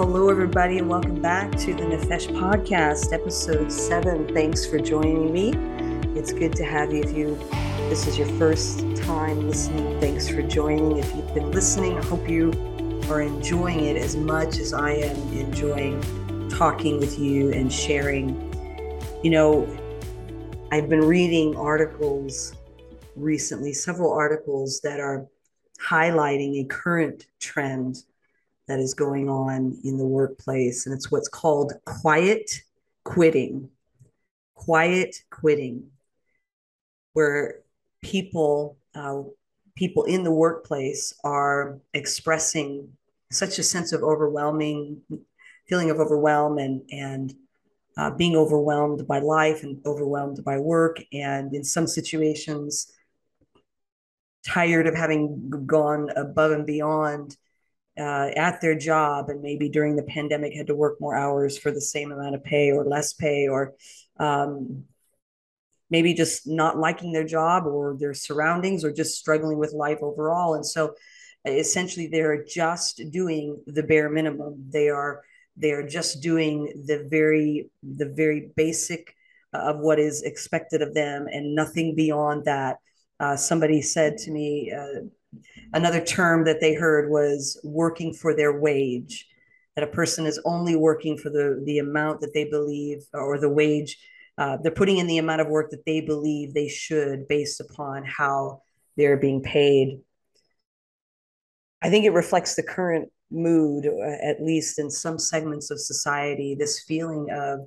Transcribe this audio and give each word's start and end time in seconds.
hello, 0.00 0.30
everybody, 0.30 0.78
and 0.78 0.88
welcome 0.88 1.20
back 1.20 1.50
to 1.58 1.74
the 1.74 1.82
Nefesh 1.82 2.26
Podcast, 2.28 3.12
episode 3.12 3.70
seven. 3.70 4.26
Thanks 4.32 4.64
for 4.64 4.78
joining 4.78 5.30
me. 5.30 5.52
It's 6.18 6.32
good 6.32 6.56
to 6.56 6.64
have 6.64 6.90
you. 6.90 7.02
If 7.02 7.14
you 7.14 7.38
this 7.90 8.06
is 8.06 8.16
your 8.16 8.26
first 8.38 8.78
time 8.96 9.46
listening, 9.46 10.00
thanks 10.00 10.26
for 10.26 10.40
joining. 10.40 10.96
If 10.96 11.14
you've 11.14 11.34
been 11.34 11.50
listening, 11.50 11.98
I 11.98 12.04
hope 12.06 12.26
you 12.30 12.50
are 13.10 13.20
enjoying 13.20 13.80
it 13.80 13.98
as 13.98 14.16
much 14.16 14.56
as 14.56 14.72
I 14.72 14.92
am 14.92 15.16
enjoying 15.34 16.00
talking 16.48 16.98
with 16.98 17.18
you 17.18 17.52
and 17.52 17.70
sharing. 17.70 18.30
You 19.22 19.32
know, 19.32 19.78
I've 20.72 20.88
been 20.88 21.04
reading 21.04 21.54
articles 21.56 22.54
recently, 23.16 23.74
several 23.74 24.14
articles 24.14 24.80
that 24.80 24.98
are 24.98 25.26
highlighting 25.78 26.64
a 26.64 26.64
current 26.68 27.26
trend 27.38 28.04
that 28.70 28.78
is 28.78 28.94
going 28.94 29.28
on 29.28 29.76
in 29.82 29.98
the 29.98 30.06
workplace, 30.06 30.86
and 30.86 30.94
it's 30.94 31.10
what's 31.10 31.26
called 31.26 31.72
quiet 31.86 32.48
quitting. 33.02 33.68
Quiet 34.54 35.16
quitting, 35.28 35.90
where 37.12 37.62
people 38.00 38.78
uh, 38.94 39.22
people 39.74 40.04
in 40.04 40.22
the 40.22 40.30
workplace 40.30 41.12
are 41.24 41.80
expressing 41.94 42.88
such 43.32 43.58
a 43.58 43.64
sense 43.64 43.90
of 43.92 44.04
overwhelming 44.04 45.02
feeling 45.66 45.90
of 45.90 45.98
overwhelm 45.98 46.58
and 46.58 46.82
and 46.92 47.34
uh, 47.96 48.12
being 48.12 48.36
overwhelmed 48.36 49.04
by 49.08 49.18
life 49.18 49.64
and 49.64 49.84
overwhelmed 49.84 50.44
by 50.44 50.58
work 50.58 50.98
and 51.12 51.54
in 51.54 51.64
some 51.64 51.88
situations 51.88 52.92
tired 54.46 54.86
of 54.86 54.94
having 54.94 55.50
gone 55.66 56.08
above 56.14 56.52
and 56.52 56.66
beyond 56.66 57.36
uh, 58.00 58.30
at 58.36 58.60
their 58.60 58.76
job 58.76 59.28
and 59.28 59.42
maybe 59.42 59.68
during 59.68 59.94
the 59.94 60.02
pandemic 60.04 60.54
had 60.54 60.66
to 60.68 60.74
work 60.74 61.00
more 61.00 61.14
hours 61.14 61.58
for 61.58 61.70
the 61.70 61.80
same 61.80 62.10
amount 62.10 62.34
of 62.34 62.42
pay 62.42 62.70
or 62.70 62.84
less 62.84 63.12
pay 63.12 63.46
or 63.46 63.74
um, 64.18 64.84
maybe 65.90 66.14
just 66.14 66.46
not 66.46 66.78
liking 66.78 67.12
their 67.12 67.24
job 67.24 67.66
or 67.66 67.96
their 68.00 68.14
surroundings 68.14 68.84
or 68.84 68.92
just 68.92 69.18
struggling 69.18 69.58
with 69.58 69.74
life 69.74 69.98
overall. 70.00 70.54
And 70.54 70.64
so 70.64 70.94
essentially 71.44 72.06
they're 72.06 72.44
just 72.44 73.02
doing 73.10 73.62
the 73.66 73.82
bare 73.82 74.08
minimum. 74.08 74.66
They 74.70 74.88
are 74.88 75.22
they 75.56 75.72
are 75.72 75.86
just 75.86 76.22
doing 76.22 76.84
the 76.86 77.06
very 77.10 77.70
the 77.82 78.08
very 78.08 78.50
basic 78.56 79.14
of 79.52 79.78
what 79.78 79.98
is 79.98 80.22
expected 80.22 80.80
of 80.80 80.94
them 80.94 81.26
and 81.30 81.54
nothing 81.54 81.94
beyond 81.94 82.44
that. 82.44 82.78
Uh, 83.18 83.36
somebody 83.36 83.82
said 83.82 84.16
to 84.16 84.30
me 84.30 84.72
uh, 84.72 85.00
Another 85.72 86.04
term 86.04 86.44
that 86.44 86.60
they 86.60 86.74
heard 86.74 87.10
was 87.10 87.60
working 87.62 88.12
for 88.12 88.34
their 88.34 88.58
wage, 88.58 89.26
that 89.76 89.84
a 89.84 89.92
person 89.92 90.26
is 90.26 90.40
only 90.44 90.76
working 90.76 91.16
for 91.16 91.30
the, 91.30 91.62
the 91.64 91.78
amount 91.78 92.20
that 92.20 92.34
they 92.34 92.44
believe 92.44 93.04
or 93.14 93.38
the 93.38 93.48
wage. 93.48 93.98
Uh, 94.36 94.56
they're 94.62 94.72
putting 94.72 94.98
in 94.98 95.06
the 95.06 95.18
amount 95.18 95.40
of 95.40 95.48
work 95.48 95.70
that 95.70 95.84
they 95.86 96.00
believe 96.00 96.52
they 96.52 96.68
should 96.68 97.28
based 97.28 97.60
upon 97.60 98.04
how 98.04 98.62
they're 98.96 99.16
being 99.16 99.42
paid. 99.42 100.00
I 101.82 101.88
think 101.88 102.04
it 102.04 102.12
reflects 102.12 102.56
the 102.56 102.62
current 102.62 103.10
mood, 103.30 103.86
uh, 103.86 104.26
at 104.26 104.42
least 104.42 104.78
in 104.78 104.90
some 104.90 105.18
segments 105.18 105.70
of 105.70 105.78
society, 105.78 106.56
this 106.58 106.82
feeling 106.82 107.28
of 107.30 107.60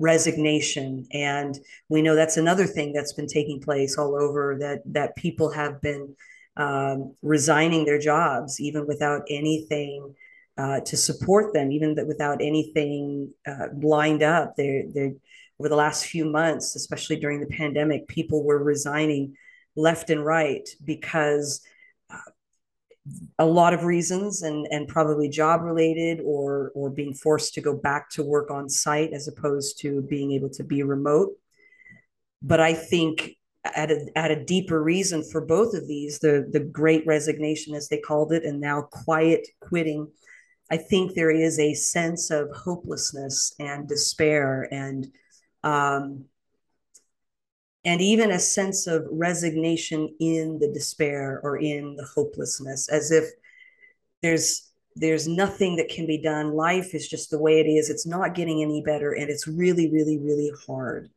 resignation 0.00 1.06
and 1.12 1.58
we 1.90 2.00
know 2.00 2.14
that's 2.14 2.38
another 2.38 2.66
thing 2.66 2.90
that's 2.90 3.12
been 3.12 3.26
taking 3.26 3.60
place 3.60 3.98
all 3.98 4.16
over 4.16 4.56
that 4.58 4.80
that 4.86 5.14
people 5.14 5.50
have 5.50 5.78
been 5.82 6.16
um, 6.60 7.14
resigning 7.22 7.86
their 7.86 7.98
jobs 7.98 8.60
even 8.60 8.86
without 8.86 9.22
anything 9.30 10.14
uh, 10.58 10.80
to 10.80 10.94
support 10.94 11.54
them, 11.54 11.72
even 11.72 11.96
without 12.06 12.42
anything 12.42 13.32
uh, 13.46 13.68
lined 13.80 14.22
up. 14.22 14.56
They 14.56 14.84
they 14.94 15.14
over 15.58 15.70
the 15.70 15.76
last 15.76 16.04
few 16.04 16.26
months, 16.26 16.76
especially 16.76 17.16
during 17.16 17.40
the 17.40 17.46
pandemic, 17.46 18.08
people 18.08 18.44
were 18.44 18.62
resigning 18.62 19.34
left 19.74 20.10
and 20.10 20.22
right 20.24 20.68
because 20.84 21.62
uh, 22.10 22.30
a 23.38 23.46
lot 23.46 23.72
of 23.72 23.84
reasons 23.84 24.42
and 24.42 24.66
and 24.70 24.86
probably 24.86 25.30
job 25.30 25.62
related 25.62 26.20
or 26.22 26.72
or 26.74 26.90
being 26.90 27.14
forced 27.14 27.54
to 27.54 27.62
go 27.62 27.74
back 27.74 28.10
to 28.10 28.22
work 28.22 28.50
on 28.50 28.68
site 28.68 29.14
as 29.14 29.28
opposed 29.28 29.80
to 29.80 30.02
being 30.02 30.32
able 30.32 30.50
to 30.50 30.64
be 30.64 30.82
remote 30.82 31.30
but 32.42 32.60
i 32.60 32.74
think 32.74 33.36
at 33.64 33.90
a, 33.90 34.06
at 34.16 34.30
a 34.30 34.44
deeper 34.44 34.82
reason 34.82 35.22
for 35.22 35.40
both 35.40 35.74
of 35.74 35.86
these 35.86 36.18
the 36.18 36.48
the 36.52 36.60
great 36.60 37.06
resignation 37.06 37.74
as 37.74 37.88
they 37.88 37.98
called 37.98 38.32
it 38.32 38.44
and 38.44 38.58
now 38.58 38.80
quiet 38.80 39.46
quitting 39.60 40.08
i 40.70 40.76
think 40.78 41.12
there 41.12 41.30
is 41.30 41.58
a 41.58 41.74
sense 41.74 42.30
of 42.30 42.50
hopelessness 42.52 43.54
and 43.58 43.86
despair 43.86 44.66
and 44.72 45.08
um, 45.62 46.24
and 47.84 48.00
even 48.00 48.30
a 48.30 48.38
sense 48.38 48.86
of 48.86 49.06
resignation 49.10 50.14
in 50.20 50.58
the 50.58 50.70
despair 50.72 51.40
or 51.42 51.58
in 51.58 51.96
the 51.96 52.04
hopelessness 52.14 52.88
as 52.88 53.10
if 53.10 53.24
there's 54.22 54.70
there's 54.96 55.28
nothing 55.28 55.76
that 55.76 55.88
can 55.88 56.04
be 56.04 56.20
done. 56.20 56.52
Life 56.52 56.94
is 56.94 57.08
just 57.08 57.30
the 57.30 57.38
way 57.38 57.60
it 57.60 57.66
is. 57.66 57.88
It's 57.88 58.06
not 58.06 58.34
getting 58.34 58.60
any 58.60 58.82
better 58.82 59.12
and 59.12 59.30
it's 59.30 59.46
really 59.46 59.90
really 59.90 60.18
really 60.18 60.50
hard 60.66 61.10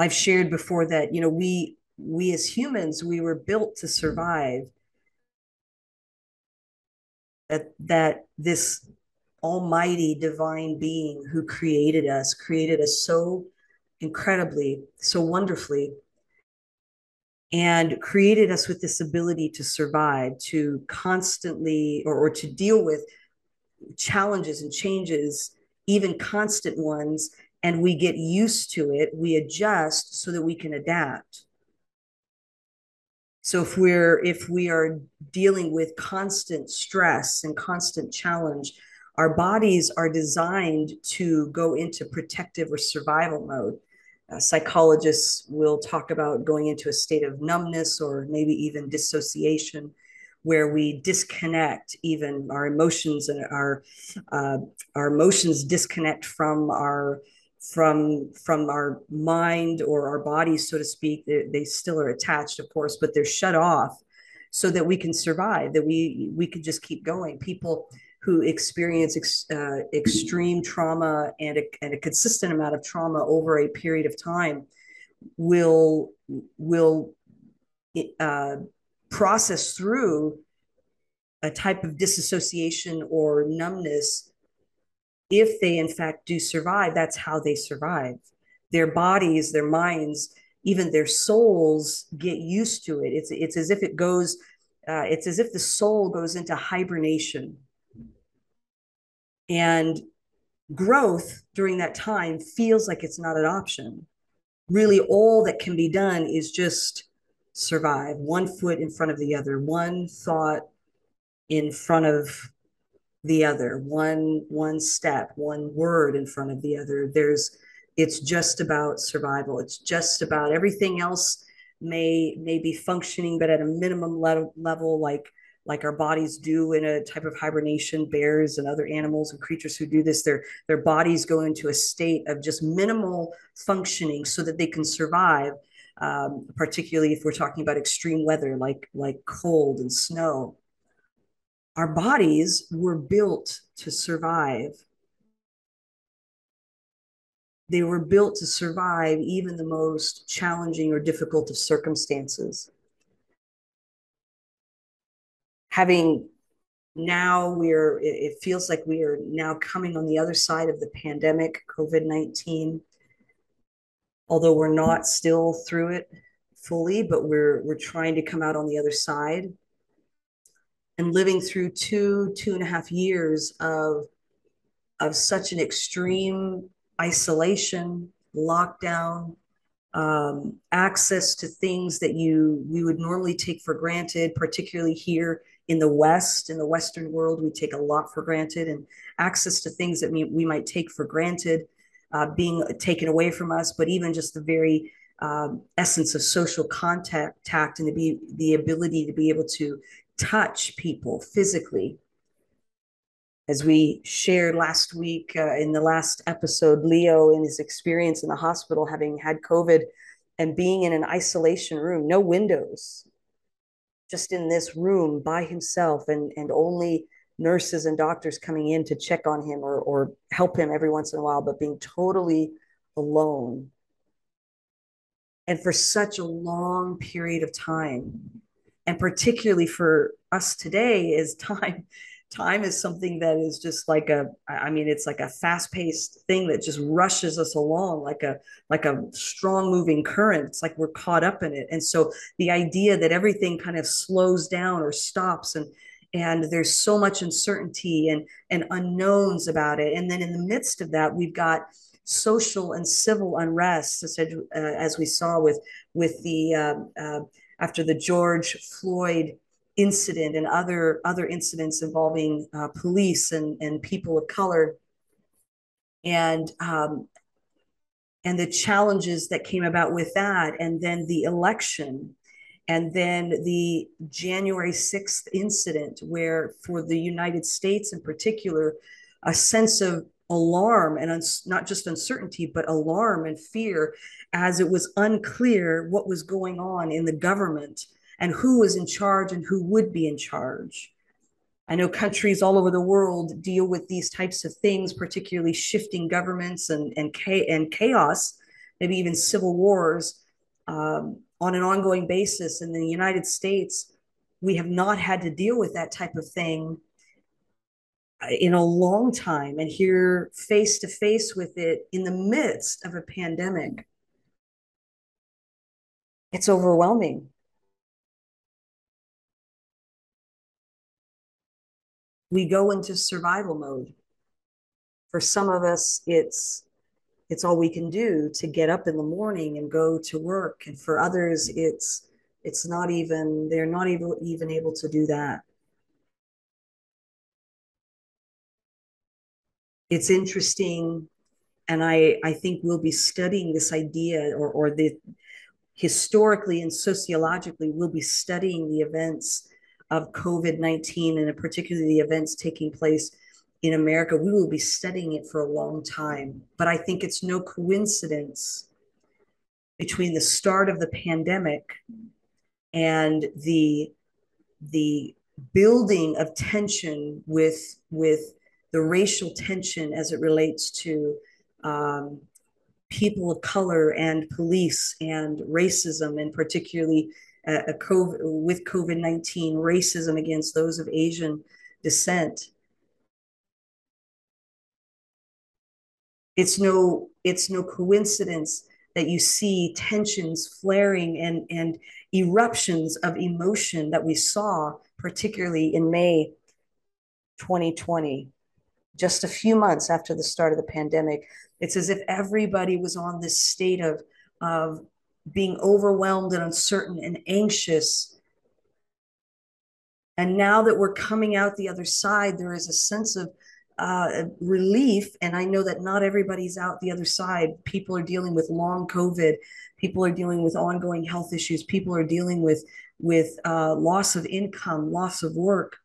I've 0.00 0.14
shared 0.14 0.48
before 0.48 0.86
that, 0.86 1.14
you 1.14 1.20
know, 1.20 1.28
we 1.28 1.76
we 1.98 2.32
as 2.32 2.46
humans, 2.46 3.04
we 3.04 3.20
were 3.20 3.34
built 3.34 3.76
to 3.76 3.88
survive. 3.88 4.62
That 7.50 7.74
that 7.80 8.24
this 8.38 8.86
almighty 9.42 10.14
divine 10.14 10.78
being 10.78 11.22
who 11.30 11.44
created 11.44 12.08
us, 12.08 12.32
created 12.32 12.80
us 12.80 13.02
so 13.04 13.44
incredibly, 14.00 14.82
so 14.96 15.20
wonderfully, 15.20 15.92
and 17.52 18.00
created 18.00 18.50
us 18.50 18.68
with 18.68 18.80
this 18.80 19.02
ability 19.02 19.50
to 19.50 19.62
survive, 19.62 20.38
to 20.38 20.82
constantly 20.88 22.02
or, 22.06 22.14
or 22.14 22.30
to 22.30 22.50
deal 22.50 22.82
with 22.82 23.04
challenges 23.98 24.62
and 24.62 24.72
changes, 24.72 25.50
even 25.86 26.18
constant 26.18 26.78
ones, 26.78 27.30
and 27.62 27.82
we 27.82 27.94
get 27.94 28.16
used 28.16 28.72
to 28.72 28.90
it, 28.92 29.10
we 29.14 29.36
adjust 29.36 30.20
so 30.22 30.32
that 30.32 30.42
we 30.42 30.54
can 30.54 30.74
adapt. 30.74 31.44
So 33.42 33.62
if 33.62 33.76
we're 33.76 34.22
if 34.24 34.48
we 34.48 34.68
are 34.68 35.00
dealing 35.32 35.72
with 35.72 35.96
constant 35.96 36.70
stress 36.70 37.42
and 37.44 37.56
constant 37.56 38.12
challenge, 38.12 38.72
our 39.16 39.34
bodies 39.34 39.90
are 39.96 40.08
designed 40.08 40.92
to 41.04 41.48
go 41.48 41.74
into 41.74 42.04
protective 42.04 42.70
or 42.70 42.78
survival 42.78 43.46
mode. 43.46 43.78
Uh, 44.30 44.38
psychologists 44.38 45.46
will 45.48 45.78
talk 45.78 46.10
about 46.10 46.44
going 46.44 46.68
into 46.68 46.88
a 46.88 46.92
state 46.92 47.24
of 47.24 47.40
numbness 47.40 48.00
or 48.00 48.26
maybe 48.30 48.52
even 48.52 48.88
dissociation 48.88 49.90
where 50.42 50.72
we 50.72 51.00
disconnect 51.02 51.96
even 52.02 52.48
our 52.50 52.66
emotions 52.66 53.28
and 53.28 53.44
our 53.50 53.82
uh, 54.32 54.58
our 54.94 55.08
emotions 55.08 55.64
disconnect 55.64 56.24
from 56.24 56.70
our 56.70 57.20
from 57.60 58.32
from 58.32 58.70
our 58.70 59.02
mind 59.10 59.82
or 59.82 60.08
our 60.08 60.20
bodies 60.20 60.68
so 60.68 60.78
to 60.78 60.84
speak 60.84 61.26
they, 61.26 61.46
they 61.52 61.64
still 61.64 62.00
are 62.00 62.08
attached 62.08 62.58
of 62.58 62.66
course 62.70 62.96
but 62.98 63.12
they're 63.12 63.24
shut 63.24 63.54
off 63.54 64.02
so 64.50 64.70
that 64.70 64.84
we 64.84 64.96
can 64.96 65.12
survive 65.12 65.72
that 65.72 65.86
we 65.86 66.30
we 66.34 66.46
can 66.46 66.62
just 66.62 66.82
keep 66.82 67.04
going. 67.04 67.38
People 67.38 67.88
who 68.22 68.42
experience 68.42 69.16
ex, 69.16 69.46
uh, 69.50 69.78
extreme 69.94 70.62
trauma 70.62 71.32
and 71.40 71.56
a, 71.56 71.62
and 71.80 71.94
a 71.94 71.98
consistent 71.98 72.52
amount 72.52 72.74
of 72.74 72.84
trauma 72.84 73.24
over 73.24 73.60
a 73.60 73.68
period 73.68 74.06
of 74.06 74.22
time 74.22 74.66
will 75.36 76.10
will 76.58 77.14
uh, 78.18 78.56
process 79.08 79.74
through 79.74 80.38
a 81.42 81.50
type 81.50 81.84
of 81.84 81.96
disassociation 81.96 83.06
or 83.08 83.46
numbness 83.48 84.29
if 85.30 85.60
they 85.60 85.78
in 85.78 85.88
fact 85.88 86.26
do 86.26 86.38
survive, 86.38 86.94
that's 86.94 87.16
how 87.16 87.40
they 87.40 87.54
survive. 87.54 88.16
Their 88.72 88.88
bodies, 88.88 89.52
their 89.52 89.68
minds, 89.68 90.34
even 90.64 90.90
their 90.90 91.06
souls 91.06 92.06
get 92.18 92.38
used 92.38 92.84
to 92.86 93.00
it. 93.00 93.10
It's 93.10 93.30
it's 93.30 93.56
as 93.56 93.70
if 93.70 93.82
it 93.82 93.96
goes, 93.96 94.36
uh, 94.86 95.04
it's 95.06 95.26
as 95.26 95.38
if 95.38 95.52
the 95.52 95.58
soul 95.58 96.10
goes 96.10 96.36
into 96.36 96.54
hibernation. 96.54 97.56
And 99.48 99.98
growth 100.74 101.42
during 101.54 101.78
that 101.78 101.94
time 101.94 102.38
feels 102.38 102.86
like 102.86 103.02
it's 103.02 103.18
not 103.18 103.36
an 103.36 103.46
option. 103.46 104.06
Really, 104.68 105.00
all 105.00 105.44
that 105.44 105.58
can 105.58 105.74
be 105.74 105.88
done 105.88 106.26
is 106.26 106.52
just 106.52 107.04
survive 107.52 108.16
one 108.16 108.46
foot 108.46 108.78
in 108.78 108.90
front 108.90 109.10
of 109.10 109.18
the 109.18 109.34
other, 109.34 109.58
one 109.58 110.06
thought 110.06 110.68
in 111.48 111.72
front 111.72 112.06
of 112.06 112.52
the 113.24 113.44
other 113.44 113.78
one 113.78 114.44
one 114.48 114.80
step 114.80 115.32
one 115.36 115.74
word 115.74 116.16
in 116.16 116.26
front 116.26 116.50
of 116.50 116.62
the 116.62 116.76
other. 116.76 117.10
There's 117.12 117.58
it's 117.96 118.20
just 118.20 118.60
about 118.60 119.00
survival. 119.00 119.58
It's 119.58 119.78
just 119.78 120.22
about 120.22 120.52
everything 120.52 121.00
else 121.00 121.44
may 121.80 122.36
may 122.38 122.58
be 122.58 122.74
functioning 122.74 123.38
but 123.38 123.50
at 123.50 123.60
a 123.60 123.64
minimum 123.64 124.20
level, 124.20 124.52
level 124.56 125.00
like 125.00 125.32
like 125.66 125.84
our 125.84 125.92
bodies 125.92 126.38
do 126.38 126.72
in 126.72 126.84
a 126.84 127.04
type 127.04 127.24
of 127.24 127.36
hibernation 127.38 128.08
bears 128.08 128.58
and 128.58 128.66
other 128.66 128.86
animals 128.86 129.30
and 129.30 129.40
creatures 129.40 129.76
who 129.76 129.86
do 129.86 130.02
this 130.02 130.22
their 130.22 130.44
their 130.68 130.78
bodies 130.78 131.24
go 131.24 131.40
into 131.40 131.68
a 131.68 131.74
state 131.74 132.22
of 132.28 132.42
just 132.42 132.62
minimal 132.62 133.32
functioning 133.54 134.24
so 134.24 134.42
that 134.42 134.58
they 134.58 134.66
can 134.66 134.84
survive 134.84 135.52
um, 136.00 136.46
particularly 136.56 137.12
if 137.12 137.22
we're 137.24 137.32
talking 137.32 137.62
about 137.62 137.76
extreme 137.76 138.24
weather 138.24 138.56
like 138.56 138.88
like 138.94 139.18
cold 139.26 139.80
and 139.80 139.92
snow 139.92 140.56
our 141.80 141.88
bodies 141.88 142.66
were 142.70 142.98
built 142.98 143.62
to 143.74 143.90
survive. 143.90 144.72
They 147.70 147.82
were 147.82 148.04
built 148.04 148.36
to 148.36 148.46
survive 148.46 149.18
even 149.18 149.56
the 149.56 149.64
most 149.64 150.28
challenging 150.28 150.92
or 150.92 151.00
difficult 151.00 151.48
of 151.48 151.56
circumstances. 151.56 152.70
Having 155.70 156.28
now 156.94 157.50
we're 157.54 157.98
it 158.02 158.34
feels 158.42 158.68
like 158.68 158.82
we 158.84 159.02
are 159.02 159.16
now 159.24 159.54
coming 159.54 159.96
on 159.96 160.04
the 160.04 160.18
other 160.18 160.34
side 160.34 160.68
of 160.68 160.80
the 160.80 160.90
pandemic 160.92 161.62
covid-19 161.68 162.80
although 164.28 164.52
we're 164.52 164.74
not 164.74 165.06
still 165.06 165.54
through 165.68 165.86
it 165.86 166.10
fully 166.56 167.04
but 167.04 167.28
we're 167.28 167.62
we're 167.62 167.76
trying 167.76 168.16
to 168.16 168.22
come 168.22 168.42
out 168.42 168.56
on 168.56 168.66
the 168.66 168.76
other 168.76 168.90
side 168.90 169.52
and 171.00 171.14
living 171.14 171.40
through 171.40 171.70
two 171.70 172.34
two 172.36 172.52
and 172.52 172.62
a 172.62 172.66
half 172.66 172.92
years 172.92 173.54
of 173.58 174.04
of 175.00 175.16
such 175.16 175.50
an 175.52 175.58
extreme 175.58 176.68
isolation 177.00 178.12
lockdown 178.36 179.34
um, 179.94 180.56
access 180.70 181.34
to 181.34 181.46
things 181.48 181.98
that 182.00 182.14
you 182.14 182.62
we 182.68 182.84
would 182.84 182.98
normally 182.98 183.34
take 183.34 183.62
for 183.62 183.72
granted 183.72 184.34
particularly 184.34 184.92
here 184.92 185.40
in 185.68 185.78
the 185.78 185.88
West, 185.88 186.50
in 186.50 186.58
the 186.58 186.66
Western 186.66 187.12
world, 187.12 187.40
we 187.40 187.48
take 187.48 187.72
a 187.72 187.78
lot 187.78 188.12
for 188.12 188.22
granted, 188.22 188.66
and 188.66 188.84
access 189.20 189.60
to 189.60 189.70
things 189.70 190.00
that 190.00 190.10
we, 190.10 190.24
we 190.24 190.44
might 190.44 190.66
take 190.66 190.90
for 190.90 191.04
granted 191.04 191.60
uh, 192.12 192.26
being 192.26 192.60
taken 192.80 193.06
away 193.06 193.30
from 193.30 193.52
us, 193.52 193.72
but 193.78 193.88
even 193.88 194.12
just 194.12 194.34
the 194.34 194.40
very 194.40 194.90
um, 195.20 195.62
essence 195.78 196.16
of 196.16 196.22
social 196.22 196.64
contact 196.64 197.44
tact 197.44 197.78
and 197.78 197.86
to 197.86 197.94
be 197.94 198.18
the 198.34 198.54
ability 198.54 199.06
to 199.06 199.12
be 199.12 199.28
able 199.28 199.44
to 199.44 199.78
touch 200.20 200.76
people 200.76 201.20
physically. 201.20 201.98
As 203.48 203.64
we 203.64 204.00
shared 204.04 204.54
last 204.54 204.94
week 204.94 205.32
uh, 205.34 205.56
in 205.56 205.72
the 205.72 205.80
last 205.80 206.22
episode, 206.26 206.84
Leo 206.84 207.30
in 207.30 207.42
his 207.42 207.58
experience 207.58 208.22
in 208.22 208.28
the 208.28 208.36
hospital, 208.36 208.86
having 208.86 209.18
had 209.18 209.40
COVID 209.40 209.82
and 210.38 210.54
being 210.54 210.84
in 210.84 210.92
an 210.92 211.04
isolation 211.04 211.78
room, 211.78 212.06
no 212.06 212.20
windows, 212.20 213.04
just 214.10 214.32
in 214.32 214.48
this 214.48 214.76
room 214.76 215.22
by 215.22 215.44
himself 215.44 216.08
and 216.08 216.32
and 216.36 216.50
only 216.52 217.06
nurses 217.38 217.86
and 217.86 217.96
doctors 217.96 218.38
coming 218.38 218.68
in 218.68 218.84
to 218.84 218.94
check 218.94 219.26
on 219.26 219.42
him 219.46 219.60
or 219.60 219.78
or 219.80 220.12
help 220.32 220.58
him 220.58 220.70
every 220.70 220.90
once 220.90 221.12
in 221.12 221.18
a 221.18 221.22
while 221.22 221.40
but 221.40 221.58
being 221.58 221.78
totally 221.78 222.50
alone 222.96 223.70
and 225.46 225.60
for 225.60 225.72
such 225.72 226.18
a 226.18 226.24
long 226.24 226.98
period 226.98 227.42
of 227.42 227.52
time 227.52 228.42
and 228.90 228.98
particularly 228.98 229.68
for 229.68 230.14
us 230.32 230.56
today 230.56 231.10
is 231.10 231.36
time. 231.36 231.84
Time 232.32 232.62
is 232.62 232.80
something 232.80 233.18
that 233.18 233.38
is 233.38 233.58
just 233.58 233.88
like 233.88 234.08
a 234.08 234.26
i 234.48 234.70
mean 234.70 234.86
it's 234.86 235.04
like 235.04 235.18
a 235.18 235.28
fast-paced 235.28 236.20
thing 236.28 236.46
that 236.46 236.62
just 236.62 236.78
rushes 236.80 237.40
us 237.40 237.56
along 237.56 238.04
like 238.04 238.22
a 238.22 238.36
like 238.68 238.84
a 238.84 239.02
strong 239.10 239.68
moving 239.68 240.04
current. 240.04 240.46
It's 240.46 240.62
like 240.62 240.78
we're 240.78 240.92
caught 240.92 241.24
up 241.24 241.42
in 241.42 241.52
it. 241.52 241.66
And 241.72 241.82
so 241.82 242.12
the 242.38 242.52
idea 242.52 242.96
that 242.96 243.10
everything 243.10 243.58
kind 243.58 243.76
of 243.76 243.84
slows 243.84 244.46
down 244.46 244.80
or 244.80 244.92
stops 244.92 245.56
and 245.56 245.66
and 246.14 246.44
there's 246.52 246.72
so 246.76 247.00
much 247.00 247.20
uncertainty 247.20 248.10
and 248.10 248.24
and 248.48 248.64
unknowns 248.70 249.48
about 249.48 249.80
it. 249.80 249.92
And 249.96 250.08
then 250.08 250.22
in 250.22 250.32
the 250.32 250.46
midst 250.46 250.80
of 250.80 250.92
that 250.92 251.12
we've 251.12 251.34
got 251.34 251.62
social 252.04 252.74
and 252.74 252.86
civil 252.86 253.38
unrest 253.38 254.04
as, 254.04 254.16
uh, 254.20 254.58
as 254.58 254.98
we 254.98 255.04
saw 255.04 255.40
with 255.40 255.58
with 255.94 256.22
the 256.22 256.54
uh, 256.54 256.74
uh, 257.02 257.20
after 257.60 257.84
the 257.84 257.94
george 257.94 258.54
floyd 258.54 259.36
incident 259.76 260.36
and 260.36 260.46
other 260.46 261.00
other 261.04 261.26
incidents 261.26 261.82
involving 261.82 262.46
uh, 262.52 262.68
police 262.80 263.32
and 263.32 263.56
and 263.60 263.82
people 263.82 264.18
of 264.18 264.26
color. 264.28 264.76
And 266.04 266.50
um, 266.60 267.08
and 268.24 268.38
the 268.38 268.46
challenges 268.46 269.28
that 269.28 269.44
came 269.44 269.64
about 269.64 269.92
with 269.92 270.12
that 270.14 270.54
and 270.60 270.80
then 270.80 271.06
the 271.06 271.22
election 271.22 272.16
and 272.68 272.92
then 272.92 273.30
the 273.30 273.88
January 274.10 274.72
6th 274.72 275.26
incident 275.32 276.00
where 276.02 276.54
for 276.62 276.86
the 276.86 276.98
United 276.98 277.46
States 277.46 277.92
in 277.92 278.00
particular 278.00 278.74
a 279.22 279.32
sense 279.32 279.80
of 279.80 280.06
alarm 280.30 280.96
and 280.96 281.22
not 281.46 281.66
just 281.66 281.86
uncertainty 281.86 282.50
but 282.52 282.68
alarm 282.68 283.26
and 283.26 283.38
fear 283.38 283.94
as 284.32 284.60
it 284.60 284.70
was 284.70 284.92
unclear 284.96 285.88
what 285.90 286.08
was 286.08 286.22
going 286.22 286.58
on 286.58 286.92
in 286.92 287.04
the 287.04 287.12
government 287.12 287.86
and 288.18 288.32
who 288.32 288.60
was 288.60 288.76
in 288.76 288.86
charge 288.86 289.32
and 289.32 289.44
who 289.46 289.64
would 289.64 289.92
be 289.92 290.06
in 290.06 290.16
charge. 290.16 290.92
I 291.68 291.76
know 291.76 291.88
countries 291.88 292.42
all 292.42 292.58
over 292.58 292.70
the 292.70 292.80
world 292.80 293.42
deal 293.42 293.64
with 293.64 293.86
these 293.88 294.10
types 294.10 294.44
of 294.44 294.54
things, 294.56 294.92
particularly 294.92 295.52
shifting 295.52 296.08
governments 296.08 296.68
and, 296.68 296.92
and, 296.96 297.16
and 297.26 297.70
chaos, 297.70 298.36
maybe 298.80 298.96
even 298.96 299.14
civil 299.14 299.56
wars 299.56 300.20
um, 300.66 301.20
on 301.40 301.54
an 301.54 301.62
ongoing 301.62 302.06
basis. 302.06 302.60
In 302.60 302.72
the 302.72 302.86
United 302.86 303.24
States, 303.24 303.92
we 304.40 304.56
have 304.56 304.66
not 304.66 304.98
had 304.98 305.22
to 305.22 305.30
deal 305.30 305.58
with 305.58 305.74
that 305.74 305.92
type 305.92 306.16
of 306.16 306.28
thing 306.28 306.78
in 308.28 308.54
a 308.54 308.64
long 308.64 309.12
time 309.12 309.58
and 309.58 309.70
here 309.70 310.30
face 310.34 310.78
to 310.80 310.88
face 310.88 311.34
with 311.34 311.56
it 311.56 311.88
in 311.92 312.04
the 312.04 312.10
midst 312.10 312.84
of 312.84 312.94
a 312.94 313.02
pandemic. 313.02 313.86
It's 316.32 316.48
overwhelming. 316.48 317.30
we 322.30 322.46
go 322.46 322.70
into 322.70 322.96
survival 322.96 323.54
mode. 323.54 323.92
For 325.10 325.20
some 325.20 325.48
of 325.48 325.64
us, 325.64 326.02
it's 326.06 326.64
it's 327.28 327.44
all 327.44 327.56
we 327.56 327.72
can 327.72 327.90
do 327.90 328.30
to 328.34 328.46
get 328.46 328.70
up 328.70 328.88
in 328.88 328.96
the 328.96 329.02
morning 329.02 329.58
and 329.58 329.70
go 329.70 330.00
to 330.04 330.18
work. 330.18 330.62
And 330.66 330.78
for 330.78 331.00
others, 331.00 331.50
it's 331.54 332.06
it's 332.42 332.66
not 332.66 332.90
even 332.90 333.48
they're 333.50 333.66
not 333.66 333.88
even 333.88 334.14
even 334.22 334.50
able 334.50 334.72
to 334.74 334.88
do 334.88 335.06
that. 335.06 335.42
It's 339.90 340.10
interesting, 340.10 341.08
and 341.68 341.84
I 341.84 342.18
I 342.24 342.32
think 342.32 342.60
we'll 342.62 342.82
be 342.82 342.92
studying 342.92 343.52
this 343.52 343.72
idea 343.72 344.36
or 344.36 344.50
or 344.50 344.70
the 344.70 344.96
historically 345.74 346.60
and 346.60 346.72
sociologically 346.72 347.70
we'll 347.70 347.88
be 347.88 348.02
studying 348.02 348.68
the 348.68 348.80
events 348.80 349.48
of 349.90 350.12
COVID 350.12 350.58
19 350.58 351.18
and 351.18 351.36
particularly 351.36 351.88
the 351.88 352.00
events 352.00 352.34
taking 352.34 352.70
place 352.70 353.10
in 353.62 353.74
America, 353.74 354.16
we 354.16 354.32
will 354.32 354.48
be 354.48 354.58
studying 354.58 355.12
it 355.12 355.26
for 355.30 355.42
a 355.42 355.52
long 355.52 355.82
time. 355.82 356.42
But 356.56 356.68
I 356.68 356.78
think 356.78 357.04
it's 357.04 357.22
no 357.22 357.40
coincidence 357.40 358.68
between 359.78 360.14
the 360.14 360.20
start 360.20 360.68
of 360.68 360.78
the 360.78 360.88
pandemic 360.88 361.64
and 362.72 363.24
the 363.36 363.92
the 364.70 365.14
building 365.54 366.16
of 366.18 366.34
tension 366.34 367.22
with 367.26 367.78
with 367.90 368.20
the 368.72 368.80
racial 368.80 369.30
tension 369.30 369.92
as 369.92 370.12
it 370.12 370.20
relates 370.20 370.70
to 370.70 371.16
um, 371.64 372.20
people 372.88 373.30
of 373.30 373.40
color 373.40 373.90
and 373.90 374.28
police 374.30 374.96
and 375.00 375.38
racism 375.40 376.20
and 376.20 376.32
particularly 376.32 377.10
a 377.46 377.72
COVID, 377.72 378.18
with 378.20 378.64
COVID 378.64 378.98
19, 378.98 379.56
racism 379.56 380.18
against 380.18 380.54
those 380.54 380.78
of 380.78 380.88
Asian 380.88 381.42
descent. 381.82 382.50
It's 386.36 386.58
no, 386.58 387.08
it's 387.24 387.50
no 387.50 387.62
coincidence 387.62 388.64
that 388.94 389.08
you 389.08 389.18
see 389.18 389.72
tensions 389.76 390.46
flaring 390.46 391.18
and, 391.18 391.46
and 391.50 391.78
eruptions 392.12 392.96
of 392.96 393.16
emotion 393.16 393.90
that 393.90 394.04
we 394.04 394.14
saw, 394.14 394.74
particularly 394.98 395.74
in 395.74 395.90
May 395.90 396.32
2020, 397.38 398.28
just 398.96 399.24
a 399.24 399.28
few 399.28 399.56
months 399.56 399.90
after 399.90 400.14
the 400.14 400.22
start 400.22 400.52
of 400.52 400.58
the 400.58 400.72
pandemic. 400.72 401.28
It's 401.60 401.76
as 401.76 401.88
if 401.88 402.00
everybody 402.08 402.76
was 402.76 402.96
on 402.96 403.20
this 403.20 403.38
state 403.38 403.80
of, 403.80 404.02
of 404.40 404.80
being 405.30 405.58
overwhelmed 405.60 406.32
and 406.32 406.42
uncertain 406.42 406.98
and 407.02 407.18
anxious. 407.26 408.18
And 410.16 410.36
now 410.36 410.62
that 410.62 410.78
we're 410.78 410.92
coming 410.92 411.36
out 411.36 411.56
the 411.56 411.68
other 411.68 411.84
side, 411.84 412.38
there 412.38 412.54
is 412.54 412.68
a 412.68 412.72
sense 412.72 413.16
of 413.16 413.30
uh, 413.78 414.24
relief. 414.40 415.08
And 415.22 415.34
I 415.34 415.44
know 415.44 415.62
that 415.62 415.80
not 415.80 416.02
everybody's 416.02 416.58
out 416.58 416.80
the 416.80 416.90
other 416.90 417.06
side. 417.06 417.64
People 417.64 417.96
are 417.96 418.02
dealing 418.02 418.34
with 418.34 418.50
long 418.50 418.86
COVID. 418.86 419.36
People 419.78 420.04
are 420.04 420.10
dealing 420.10 420.42
with 420.42 420.54
ongoing 420.54 421.04
health 421.04 421.32
issues. 421.32 421.62
People 421.62 421.94
are 421.94 422.04
dealing 422.04 422.42
with 422.42 422.62
with 423.02 423.38
uh, 423.46 423.74
loss 423.74 424.14
of 424.14 424.26
income, 424.26 424.92
loss 424.92 425.22
of 425.22 425.34
work. 425.34 425.78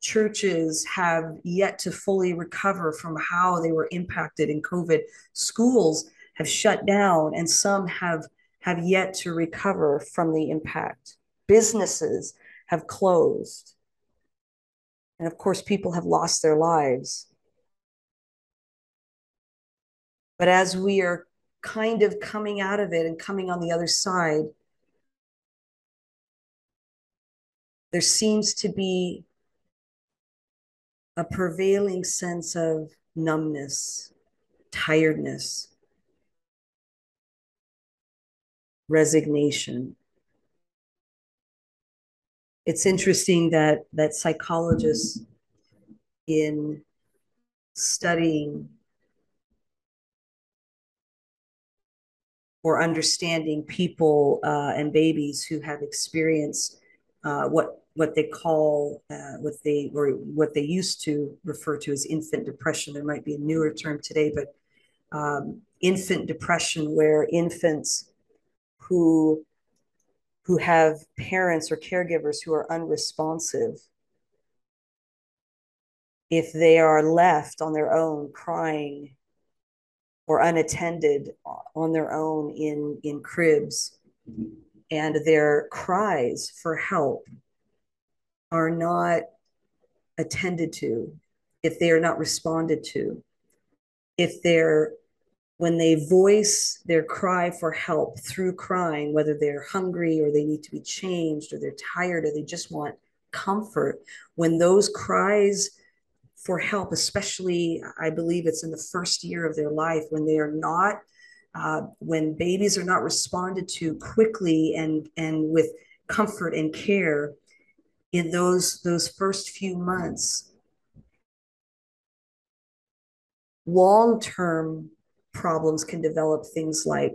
Churches 0.00 0.84
have 0.86 1.36
yet 1.44 1.78
to 1.80 1.92
fully 1.92 2.32
recover 2.32 2.92
from 2.92 3.16
how 3.16 3.60
they 3.60 3.72
were 3.72 3.88
impacted 3.90 4.48
in 4.48 4.62
COVID. 4.62 5.00
Schools 5.32 6.10
have 6.34 6.48
shut 6.48 6.86
down, 6.86 7.34
and 7.34 7.48
some 7.48 7.86
have 7.86 8.26
have 8.60 8.78
yet 8.84 9.14
to 9.14 9.32
recover 9.32 10.00
from 10.00 10.34
the 10.34 10.50
impact. 10.50 11.16
Businesses 11.46 12.34
have 12.66 12.86
closed. 12.86 13.74
And 15.18 15.26
of 15.26 15.36
course, 15.36 15.62
people 15.62 15.92
have 15.92 16.04
lost 16.04 16.42
their 16.42 16.56
lives. 16.56 17.26
But 20.38 20.48
as 20.48 20.76
we 20.76 21.02
are 21.02 21.26
kind 21.62 22.02
of 22.02 22.20
coming 22.20 22.60
out 22.60 22.80
of 22.80 22.92
it 22.92 23.04
and 23.04 23.18
coming 23.18 23.50
on 23.50 23.60
the 23.60 23.72
other 23.72 23.86
side, 23.86 24.44
there 27.92 28.00
seems 28.00 28.54
to 28.54 28.70
be 28.70 29.24
a 31.20 31.24
prevailing 31.24 32.02
sense 32.02 32.56
of 32.56 32.90
numbness, 33.14 34.10
tiredness, 34.70 35.68
resignation. 38.88 39.96
It's 42.64 42.86
interesting 42.86 43.50
that 43.50 43.80
that 43.92 44.14
psychologists 44.14 45.20
in 46.26 46.82
studying 47.74 48.70
or 52.62 52.82
understanding 52.82 53.62
people 53.64 54.40
uh, 54.42 54.72
and 54.74 54.90
babies 54.90 55.44
who 55.44 55.60
have 55.60 55.82
experienced 55.82 56.78
uh, 57.24 57.44
what 57.44 57.79
what 57.94 58.14
they 58.14 58.28
call 58.28 59.02
uh, 59.10 59.36
what 59.40 59.54
they 59.64 59.90
or 59.94 60.10
what 60.10 60.54
they 60.54 60.62
used 60.62 61.02
to 61.04 61.36
refer 61.44 61.76
to 61.78 61.92
as 61.92 62.06
infant 62.06 62.46
depression. 62.46 62.94
There 62.94 63.04
might 63.04 63.24
be 63.24 63.34
a 63.34 63.38
newer 63.38 63.72
term 63.72 64.00
today, 64.02 64.32
but 64.34 64.54
um, 65.12 65.62
infant 65.80 66.26
depression, 66.26 66.94
where 66.94 67.26
infants 67.30 68.10
who 68.78 69.44
who 70.42 70.56
have 70.56 70.96
parents 71.18 71.70
or 71.70 71.76
caregivers 71.76 72.38
who 72.44 72.52
are 72.52 72.70
unresponsive 72.72 73.78
if 76.30 76.52
they 76.52 76.78
are 76.78 77.02
left 77.02 77.60
on 77.60 77.72
their 77.72 77.92
own 77.92 78.30
crying 78.32 79.14
or 80.26 80.40
unattended 80.40 81.30
on 81.74 81.92
their 81.92 82.12
own 82.12 82.50
in 82.50 82.98
in 83.02 83.20
cribs 83.20 83.98
and 84.90 85.16
their 85.24 85.66
cries 85.70 86.52
for 86.62 86.76
help 86.76 87.24
are 88.52 88.70
not 88.70 89.22
attended 90.18 90.72
to 90.72 91.12
if 91.62 91.78
they 91.78 91.90
are 91.90 92.00
not 92.00 92.18
responded 92.18 92.84
to 92.84 93.22
if 94.16 94.42
they're 94.42 94.92
when 95.56 95.76
they 95.76 96.06
voice 96.08 96.82
their 96.86 97.02
cry 97.02 97.50
for 97.50 97.70
help 97.70 98.18
through 98.18 98.54
crying, 98.54 99.12
whether 99.12 99.36
they're 99.38 99.66
hungry 99.70 100.18
or 100.18 100.32
they 100.32 100.44
need 100.44 100.62
to 100.62 100.70
be 100.70 100.80
changed 100.80 101.52
or 101.52 101.58
they're 101.58 101.74
tired 101.94 102.24
or 102.24 102.32
they 102.32 102.42
just 102.42 102.72
want 102.72 102.94
comfort, 103.30 104.00
when 104.36 104.56
those 104.56 104.88
cries 104.88 105.68
for 106.34 106.58
help, 106.58 106.92
especially 106.92 107.82
I 108.00 108.08
believe 108.08 108.46
it's 108.46 108.64
in 108.64 108.70
the 108.70 108.86
first 108.90 109.22
year 109.22 109.44
of 109.44 109.54
their 109.54 109.70
life 109.70 110.04
when 110.08 110.24
they 110.24 110.38
are 110.38 110.50
not, 110.50 111.00
uh, 111.54 111.82
when 111.98 112.38
babies 112.38 112.78
are 112.78 112.84
not 112.84 113.02
responded 113.02 113.68
to 113.68 113.96
quickly 113.96 114.74
and 114.76 115.10
and 115.18 115.50
with 115.50 115.66
comfort 116.06 116.54
and 116.54 116.72
care, 116.72 117.34
in 118.12 118.30
those 118.30 118.80
those 118.82 119.08
first 119.08 119.50
few 119.50 119.76
months, 119.76 120.50
long 123.66 124.20
term 124.20 124.90
problems 125.32 125.84
can 125.84 126.02
develop 126.02 126.44
things 126.44 126.84
like 126.86 127.14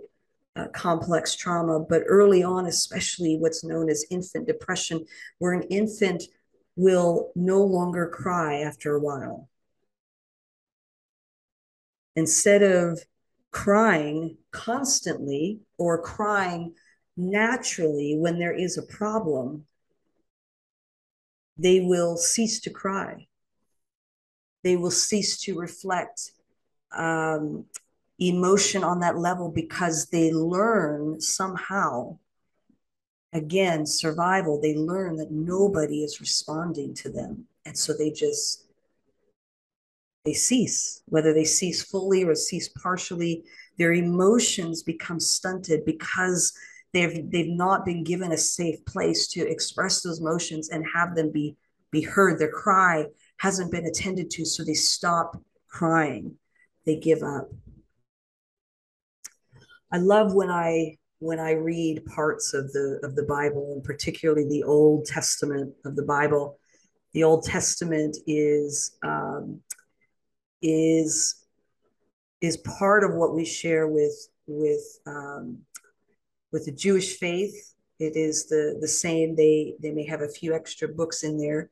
uh, 0.55 0.67
complex 0.69 1.35
trauma, 1.35 1.79
but 1.79 2.03
early 2.05 2.43
on, 2.43 2.65
especially 2.65 3.37
what's 3.37 3.63
known 3.63 3.89
as 3.89 4.05
infant 4.09 4.47
depression, 4.47 5.05
where 5.39 5.53
an 5.53 5.63
infant 5.63 6.23
will 6.77 7.31
no 7.35 7.61
longer 7.61 8.07
cry 8.07 8.61
after 8.61 8.95
a 8.95 8.99
while. 8.99 9.49
Instead 12.15 12.63
of 12.63 13.01
crying 13.51 14.37
constantly 14.51 15.59
or 15.77 16.01
crying 16.01 16.73
naturally 17.17 18.15
when 18.17 18.39
there 18.39 18.53
is 18.53 18.77
a 18.77 18.83
problem, 18.83 19.65
they 21.57 21.81
will 21.81 22.17
cease 22.17 22.59
to 22.61 22.69
cry. 22.69 23.27
They 24.63 24.75
will 24.77 24.91
cease 24.91 25.39
to 25.41 25.57
reflect 25.57 26.31
um, 26.95 27.65
emotion 28.19 28.83
on 28.83 28.99
that 29.01 29.17
level 29.17 29.49
because 29.49 30.07
they 30.07 30.31
learn 30.31 31.21
somehow 31.21 32.17
again 33.33 33.85
survival. 33.85 34.59
They 34.59 34.75
learn 34.75 35.17
that 35.17 35.31
nobody 35.31 36.03
is 36.03 36.19
responding 36.19 36.93
to 36.95 37.09
them. 37.09 37.45
And 37.65 37.77
so 37.77 37.93
they 37.93 38.11
just 38.11 38.65
they 40.23 40.33
cease. 40.33 41.03
Whether 41.05 41.33
they 41.33 41.43
cease 41.43 41.83
fully 41.83 42.23
or 42.23 42.35
cease 42.35 42.69
partially 42.69 43.43
their 43.77 43.93
emotions 43.93 44.83
become 44.83 45.19
stunted 45.19 45.85
because 45.85 46.53
they've 46.95 47.29
they've 47.29 47.49
not 47.49 47.83
been 47.83 48.05
given 48.05 48.31
a 48.31 48.37
safe 48.37 48.83
place 48.85 49.27
to 49.27 49.45
express 49.45 50.01
those 50.01 50.21
emotions 50.21 50.69
and 50.69 50.85
have 50.95 51.13
them 51.13 51.29
be 51.29 51.57
be 51.91 52.01
heard. 52.01 52.39
Their 52.39 52.51
cry 52.51 53.07
hasn't 53.37 53.69
been 53.69 53.85
attended 53.85 54.31
to 54.31 54.45
so 54.45 54.63
they 54.63 54.73
stop 54.73 55.37
crying. 55.67 56.37
They 56.85 56.95
give 56.95 57.21
up. 57.21 57.49
I 59.91 59.97
love 59.97 60.33
when 60.33 60.49
I 60.49 60.97
when 61.19 61.39
I 61.39 61.51
read 61.51 62.05
parts 62.05 62.53
of 62.53 62.71
the 62.71 63.01
of 63.03 63.15
the 63.15 63.23
Bible, 63.23 63.73
and 63.73 63.83
particularly 63.83 64.47
the 64.47 64.63
Old 64.63 65.05
Testament 65.05 65.75
of 65.83 65.97
the 65.97 66.03
Bible. 66.05 66.57
The 67.11 67.25
Old 67.25 67.43
Testament 67.43 68.15
is 68.25 68.97
um, 69.03 69.59
is 70.61 71.43
is 72.39 72.55
part 72.57 73.03
of 73.03 73.15
what 73.15 73.35
we 73.35 73.43
share 73.43 73.87
with 73.87 74.15
with 74.47 74.99
um, 75.05 75.59
with 76.55 76.65
the 76.65 76.71
Jewish 76.71 77.17
faith. 77.17 77.73
It 77.99 78.15
is 78.15 78.47
the 78.47 78.77
the 78.79 78.87
same. 78.87 79.35
They 79.35 79.75
they 79.81 79.91
may 79.91 80.05
have 80.05 80.21
a 80.21 80.29
few 80.39 80.55
extra 80.55 80.87
books 80.87 81.23
in 81.23 81.37
there 81.37 81.69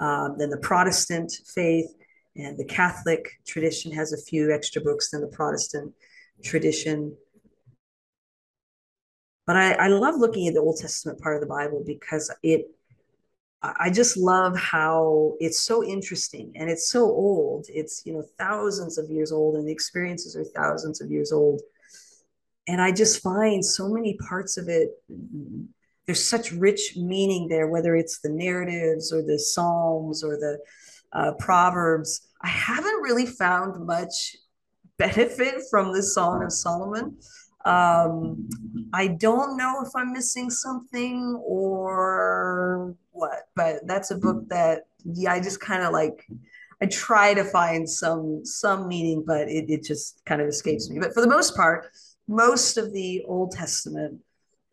um, 0.00 0.36
than 0.38 0.50
the 0.50 0.58
Protestant 0.70 1.30
faith, 1.54 1.90
and 2.34 2.58
the 2.58 2.64
Catholic 2.64 3.22
tradition 3.46 3.92
has 3.92 4.12
a 4.12 4.20
few 4.30 4.52
extra 4.52 4.82
books 4.82 5.10
than 5.10 5.20
the 5.20 5.36
Protestant 5.40 5.94
tradition. 6.42 7.16
But 9.46 9.56
I, 9.56 9.72
I 9.74 9.88
love 9.88 10.16
looking 10.16 10.48
at 10.48 10.54
the 10.54 10.60
Old 10.60 10.78
Testament 10.80 11.20
part 11.20 11.36
of 11.36 11.40
the 11.40 11.54
Bible 11.54 11.84
because 11.86 12.34
it, 12.42 12.62
I 13.62 13.90
just 13.90 14.16
love 14.16 14.56
how 14.56 15.34
it's 15.38 15.60
so 15.60 15.84
interesting 15.84 16.50
and 16.56 16.70
it's 16.70 16.90
so 16.90 17.02
old. 17.02 17.66
It's, 17.68 18.02
you 18.06 18.14
know, 18.14 18.24
thousands 18.38 18.96
of 18.96 19.10
years 19.10 19.32
old 19.32 19.56
and 19.56 19.68
the 19.68 19.72
experiences 19.72 20.34
are 20.34 20.44
thousands 20.44 21.02
of 21.02 21.10
years 21.10 21.30
old. 21.30 21.60
And 22.66 22.80
I 22.80 22.92
just 22.92 23.22
find 23.22 23.64
so 23.64 23.88
many 23.88 24.16
parts 24.16 24.56
of 24.56 24.68
it, 24.68 24.90
there's 26.06 26.26
such 26.26 26.52
rich 26.52 26.96
meaning 26.96 27.48
there, 27.48 27.68
whether 27.68 27.94
it's 27.94 28.20
the 28.20 28.28
narratives 28.28 29.12
or 29.12 29.22
the 29.22 29.38
Psalms 29.38 30.22
or 30.24 30.36
the 30.36 30.58
uh, 31.12 31.32
Proverbs. 31.38 32.28
I 32.42 32.48
haven't 32.48 33.02
really 33.02 33.26
found 33.26 33.86
much 33.86 34.36
benefit 34.98 35.62
from 35.70 35.92
the 35.92 36.02
Song 36.02 36.42
of 36.42 36.52
Solomon. 36.52 37.16
Um, 37.64 38.48
I 38.92 39.08
don't 39.08 39.56
know 39.56 39.82
if 39.84 39.88
I'm 39.96 40.12
missing 40.12 40.50
something 40.50 41.40
or 41.42 42.94
what, 43.12 43.48
but 43.56 43.86
that's 43.86 44.10
a 44.10 44.16
book 44.16 44.48
that 44.50 44.82
yeah, 45.04 45.32
I 45.32 45.40
just 45.40 45.60
kind 45.60 45.82
of 45.82 45.92
like 45.92 46.26
I 46.82 46.86
try 46.86 47.32
to 47.34 47.44
find 47.44 47.88
some 47.88 48.44
some 48.44 48.88
meaning, 48.88 49.24
but 49.26 49.48
it, 49.48 49.70
it 49.70 49.82
just 49.82 50.22
kind 50.26 50.42
of 50.42 50.48
escapes 50.48 50.90
me. 50.90 50.98
But 50.98 51.14
for 51.14 51.22
the 51.22 51.28
most 51.28 51.56
part, 51.56 51.90
most 52.28 52.76
of 52.76 52.92
the 52.92 53.22
Old 53.26 53.52
Testament 53.52 54.20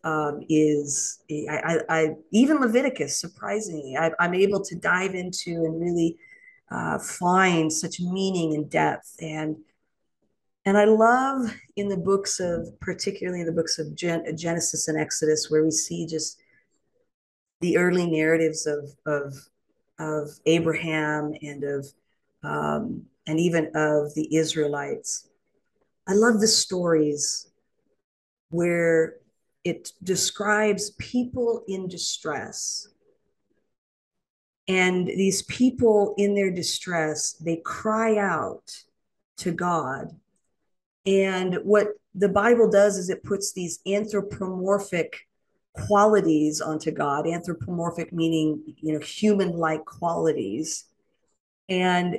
um, 0.04 0.42
is 0.50 1.20
I, 1.30 1.62
I, 1.64 1.80
I, 1.90 2.10
even 2.32 2.60
Leviticus. 2.60 3.20
Surprisingly, 3.20 3.96
I, 3.98 4.12
am 4.20 4.34
able 4.34 4.64
to 4.64 4.76
dive 4.76 5.14
into 5.14 5.66
and 5.66 5.80
really 5.80 6.18
uh, 6.72 6.98
find 7.00 7.72
such 7.72 8.00
meaning 8.00 8.56
and 8.56 8.70
depth. 8.70 9.16
And 9.22 9.58
and 10.66 10.78
I 10.78 10.86
love 10.86 11.54
in 11.76 11.88
the 11.88 11.98
books 11.98 12.40
of, 12.40 12.80
particularly 12.80 13.42
in 13.42 13.48
the 13.48 13.52
books 13.52 13.80
of 13.80 13.96
Gen- 13.96 14.38
Genesis 14.38 14.88
and 14.88 14.98
Exodus, 15.00 15.50
where 15.50 15.64
we 15.64 15.72
see 15.72 16.06
just 16.06 16.40
the 17.62 17.78
early 17.78 18.10
narratives 18.10 18.66
of 18.66 18.90
of 19.06 19.36
of 20.00 20.30
Abraham 20.46 21.34
and 21.42 21.64
of 21.64 21.88
um, 22.44 23.06
and 23.28 23.40
even 23.40 23.68
of 23.76 24.14
the 24.16 24.36
Israelites. 24.36 25.28
I 26.08 26.14
love 26.14 26.40
the 26.40 26.48
stories 26.48 27.50
where 28.50 29.16
it 29.64 29.92
describes 30.04 30.92
people 30.92 31.64
in 31.68 31.88
distress. 31.88 32.88
And 34.68 35.08
these 35.08 35.44
people 35.44 36.14
in 36.18 36.36
their 36.36 36.52
distress, 36.52 37.34
they 37.34 37.58
cry 37.58 38.18
out 38.18 38.72
to 39.38 39.52
God. 39.52 40.08
And 41.06 41.56
what 41.64 41.88
the 42.14 42.30
Bible 42.30 42.70
does 42.70 42.98
is 42.98 43.10
it 43.10 43.24
puts 43.24 43.54
these 43.54 43.80
anthropomorphic 43.88 45.28
qualities 45.74 46.62
onto 46.62 46.92
God, 46.92 47.28
anthropomorphic 47.28 48.12
meaning, 48.12 48.62
you 48.78 48.94
know, 48.94 49.00
human 49.00 49.52
like 49.52 49.86
qualities. 49.86 50.86
And 51.70 52.18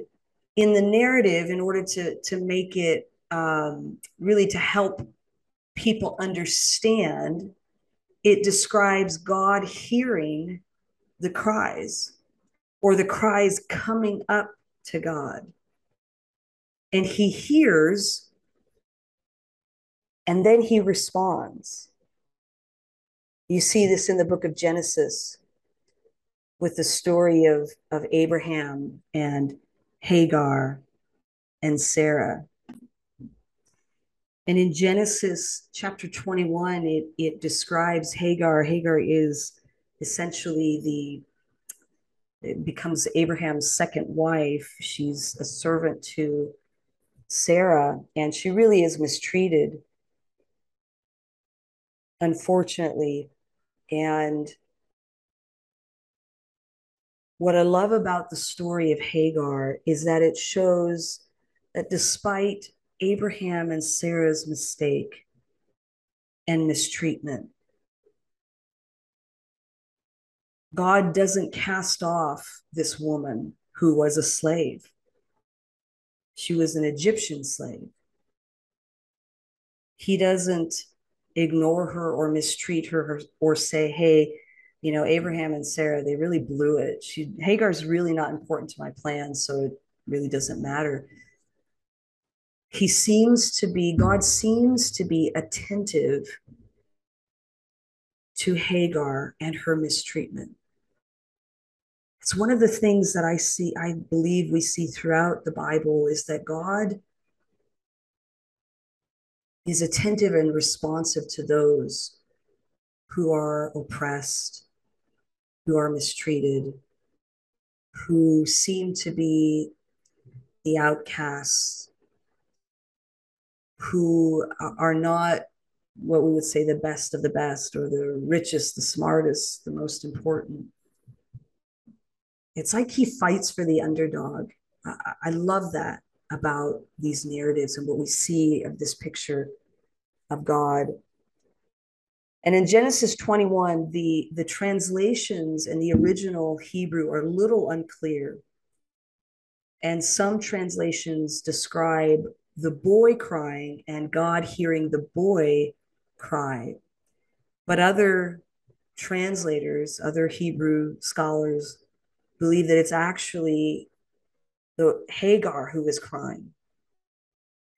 in 0.57 0.73
the 0.73 0.83
narrative, 0.83 1.51
in 1.51 1.61
order 1.61 1.83
to, 1.83 2.21
to 2.23 2.41
make 2.41 2.77
it 2.77 3.12
um, 3.33 3.97
really 4.21 4.47
to 4.49 4.59
help 4.59 5.09
people 5.75 6.17
understand, 6.21 7.51
it 8.23 8.45
describes 8.45 9.17
God 9.17 9.65
hearing 9.65 10.61
the 11.19 11.31
cries 11.31 12.13
or 12.83 12.95
the 12.95 13.05
cries 13.05 13.61
coming 13.69 14.23
up 14.29 14.51
to 14.85 15.01
God. 15.01 15.51
And 16.93 17.07
he 17.07 17.31
hears 17.31 18.29
and 20.27 20.45
then 20.45 20.61
he 20.61 20.79
responds. 20.79 21.89
You 23.49 23.61
see 23.61 23.87
this 23.87 24.09
in 24.09 24.19
the 24.19 24.25
book 24.25 24.45
of 24.45 24.55
Genesis 24.55 25.39
with 26.61 26.77
the 26.77 26.85
story 26.85 27.47
of, 27.47 27.71
of 27.91 28.05
Abraham 28.13 29.03
and 29.15 29.59
Hagar 30.01 30.81
and 31.63 31.81
Sarah. 31.81 32.45
And 34.47 34.59
in 34.59 34.73
Genesis 34.73 35.69
chapter 35.73 36.09
21, 36.09 36.87
it, 36.87 37.05
it 37.17 37.41
describes 37.41 38.13
Hagar. 38.13 38.63
Hagar 38.63 38.99
is 38.99 39.53
essentially 40.01 40.81
the 40.83 41.23
it 42.43 42.65
becomes 42.65 43.07
Abraham's 43.15 43.71
second 43.71 44.07
wife. 44.09 44.75
She's 44.81 45.37
a 45.39 45.45
servant 45.45 46.03
to 46.17 46.53
Sarah, 47.29 48.01
and 48.17 48.35
she 48.35 48.51
really 48.51 48.83
is 48.83 48.99
mistreated, 48.99 49.81
unfortunately. 52.21 53.31
And 53.93 54.49
what 57.39 57.55
I 57.55 57.63
love 57.63 57.93
about 57.93 58.29
the 58.29 58.37
story 58.37 58.91
of 58.91 58.99
Hagar 58.99 59.79
is 59.87 60.05
that 60.05 60.23
it 60.23 60.37
shows 60.37 61.21
that 61.77 61.91
despite 61.91 62.67
Abraham 63.03 63.71
and 63.71 63.83
Sarah's 63.83 64.47
mistake 64.49 65.27
and 66.47 66.67
mistreatment, 66.67 67.49
God 70.75 71.13
doesn't 71.13 71.53
cast 71.53 72.03
off 72.03 72.63
this 72.73 72.99
woman 72.99 73.55
who 73.73 73.97
was 73.97 74.17
a 74.17 74.23
slave. 74.23 74.89
She 76.35 76.55
was 76.55 76.77
an 76.77 76.85
Egyptian 76.85 77.45
slave. 77.45 77.89
He 79.97 80.17
doesn't 80.17 80.75
ignore 81.37 81.93
her 81.93 82.13
or 82.13 82.31
mistreat 82.31 82.87
her 82.87 83.21
or, 83.41 83.57
say, 83.57 83.91
hey, 83.91 84.35
you 84.81 84.93
know, 84.93 85.05
Abraham 85.05 85.53
and 85.53 85.67
Sarah, 85.67 86.03
they 86.03 86.17
really 86.17 86.41
blew 86.41 86.79
it. 86.79 87.03
She 87.05 87.33
Hagar's 87.39 87.85
really 87.85 88.13
not 88.13 88.31
important 88.31 88.71
to 88.71 88.81
my 88.81 88.91
plan, 88.97 89.35
so 89.35 89.61
it 89.61 89.73
really 90.07 90.29
doesn't 90.29 90.63
matter. 90.63 91.09
He 92.73 92.89
seems 92.89 93.55
to 93.59 93.67
be, 93.67 93.95
God 93.95 94.25
seems 94.25 94.91
to 94.93 95.05
be 95.05 95.31
attentive 95.35 96.27
to 98.37 98.55
Hagar 98.55 99.37
and 99.41 99.55
her 99.55 99.77
mistreatment. 99.77 100.53
It's 102.23 102.35
one 102.35 102.51
of 102.51 102.61
the 102.61 102.69
things 102.69 103.13
that 103.13 103.25
I 103.25 103.37
see, 103.37 103.75
I 103.79 103.97
believe 104.09 104.51
we 104.51 104.63
see 104.63 104.87
throughout 104.87 105.45
the 105.45 105.53
Bible 105.53 106.07
is 106.07 106.25
that 106.27 106.47
God 106.47 107.01
is 109.67 109.83
attentive 109.83 110.33
and 110.33 110.55
responsive 110.55 111.29
to 111.29 111.45
those 111.45 112.17
who 113.09 113.33
are 113.33 113.71
oppressed, 113.77 114.65
who 115.67 115.77
are 115.77 115.91
mistreated, 115.91 116.73
who 118.07 118.47
seem 118.47 118.95
to 118.95 119.11
be 119.11 119.73
the 120.65 120.79
outcasts, 120.79 121.92
who 123.83 124.47
are 124.79 124.95
not 124.95 125.43
what 125.97 126.23
we 126.23 126.33
would 126.33 126.45
say 126.45 126.65
the 126.65 126.75
best 126.77 127.15
of 127.15 127.23
the 127.23 127.31
best 127.31 127.77
or 127.77 127.89
the 127.89 128.21
richest, 128.25 128.77
the 128.77 128.83
smartest, 128.83 129.65
the 129.65 129.71
most 129.71 130.05
important. 130.05 130.67
It's 132.55 132.73
like 132.73 132.91
he 132.91 133.05
fights 133.05 133.51
for 133.51 133.65
the 133.65 133.81
underdog. 133.81 134.51
I, 134.85 134.95
I 135.25 135.31
love 135.31 135.73
that 135.73 136.01
about 136.31 136.81
these 136.99 137.27
narratives 137.27 137.77
and 137.77 137.87
what 137.87 137.99
we 137.99 138.07
see 138.07 138.63
of 138.63 138.79
this 138.79 138.95
picture 138.95 139.49
of 140.31 140.45
God. 140.45 140.87
And 142.45 142.55
in 142.55 142.67
Genesis 142.67 143.15
21, 143.17 143.91
the, 143.91 144.31
the 144.33 144.45
translations 144.45 145.67
in 145.67 145.79
the 145.79 145.93
original 145.93 146.59
Hebrew 146.59 147.11
are 147.11 147.23
a 147.23 147.31
little 147.31 147.71
unclear. 147.71 148.39
And 149.83 150.03
some 150.03 150.41
translations 150.41 151.41
describe 151.43 152.25
the 152.57 152.71
boy 152.71 153.15
crying 153.15 153.83
and 153.89 154.11
God 154.11 154.45
hearing 154.45 154.91
the 154.91 155.07
boy 155.15 155.73
cry. 156.19 156.75
But 157.67 157.81
other 157.81 158.43
translators, 158.97 160.01
other 160.03 160.29
Hebrew 160.29 160.97
scholars, 161.01 161.79
believe 162.39 162.69
that 162.69 162.79
it's 162.79 162.93
actually 162.93 163.89
the 164.77 165.05
Hagar 165.09 165.71
who 165.73 165.87
is 165.87 165.99
crying. 165.99 166.53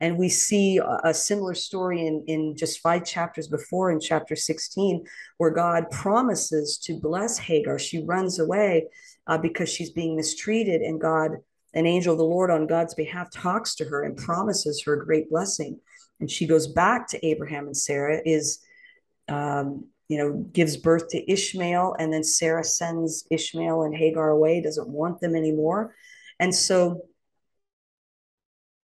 And 0.00 0.18
we 0.18 0.28
see 0.28 0.80
a, 1.04 1.14
similar 1.14 1.54
story 1.54 2.06
in, 2.06 2.24
in 2.26 2.56
just 2.56 2.80
five 2.80 3.06
chapters 3.06 3.48
before, 3.48 3.90
in 3.90 4.00
chapter 4.00 4.36
16, 4.36 5.04
where 5.38 5.50
God 5.50 5.90
promises 5.90 6.76
to 6.84 6.98
bless 7.00 7.38
Hagar. 7.38 7.78
She 7.78 8.04
runs 8.04 8.38
away 8.38 8.88
uh, 9.26 9.38
because 9.38 9.70
she's 9.70 9.90
being 9.90 10.16
mistreated, 10.16 10.82
and 10.82 11.00
God, 11.00 11.36
an 11.74 11.86
angel 11.86 12.12
of 12.12 12.18
the 12.18 12.24
Lord 12.24 12.50
on 12.50 12.66
God's 12.66 12.94
behalf, 12.94 13.30
talks 13.30 13.74
to 13.76 13.84
her 13.84 14.04
and 14.04 14.16
promises 14.16 14.82
her 14.84 14.96
great 14.96 15.28
blessing. 15.28 15.80
And 16.20 16.30
she 16.30 16.46
goes 16.46 16.66
back 16.66 17.08
to 17.08 17.26
Abraham 17.26 17.66
and 17.66 17.76
Sarah, 17.76 18.20
is 18.24 18.60
um, 19.28 19.86
you 20.08 20.18
know, 20.18 20.32
gives 20.52 20.76
birth 20.76 21.08
to 21.08 21.32
Ishmael, 21.32 21.96
and 21.98 22.12
then 22.12 22.24
Sarah 22.24 22.64
sends 22.64 23.26
Ishmael 23.30 23.82
and 23.84 23.94
Hagar 23.94 24.28
away, 24.28 24.60
doesn't 24.60 24.88
want 24.88 25.20
them 25.20 25.34
anymore. 25.34 25.94
And 26.38 26.54
so 26.54 27.06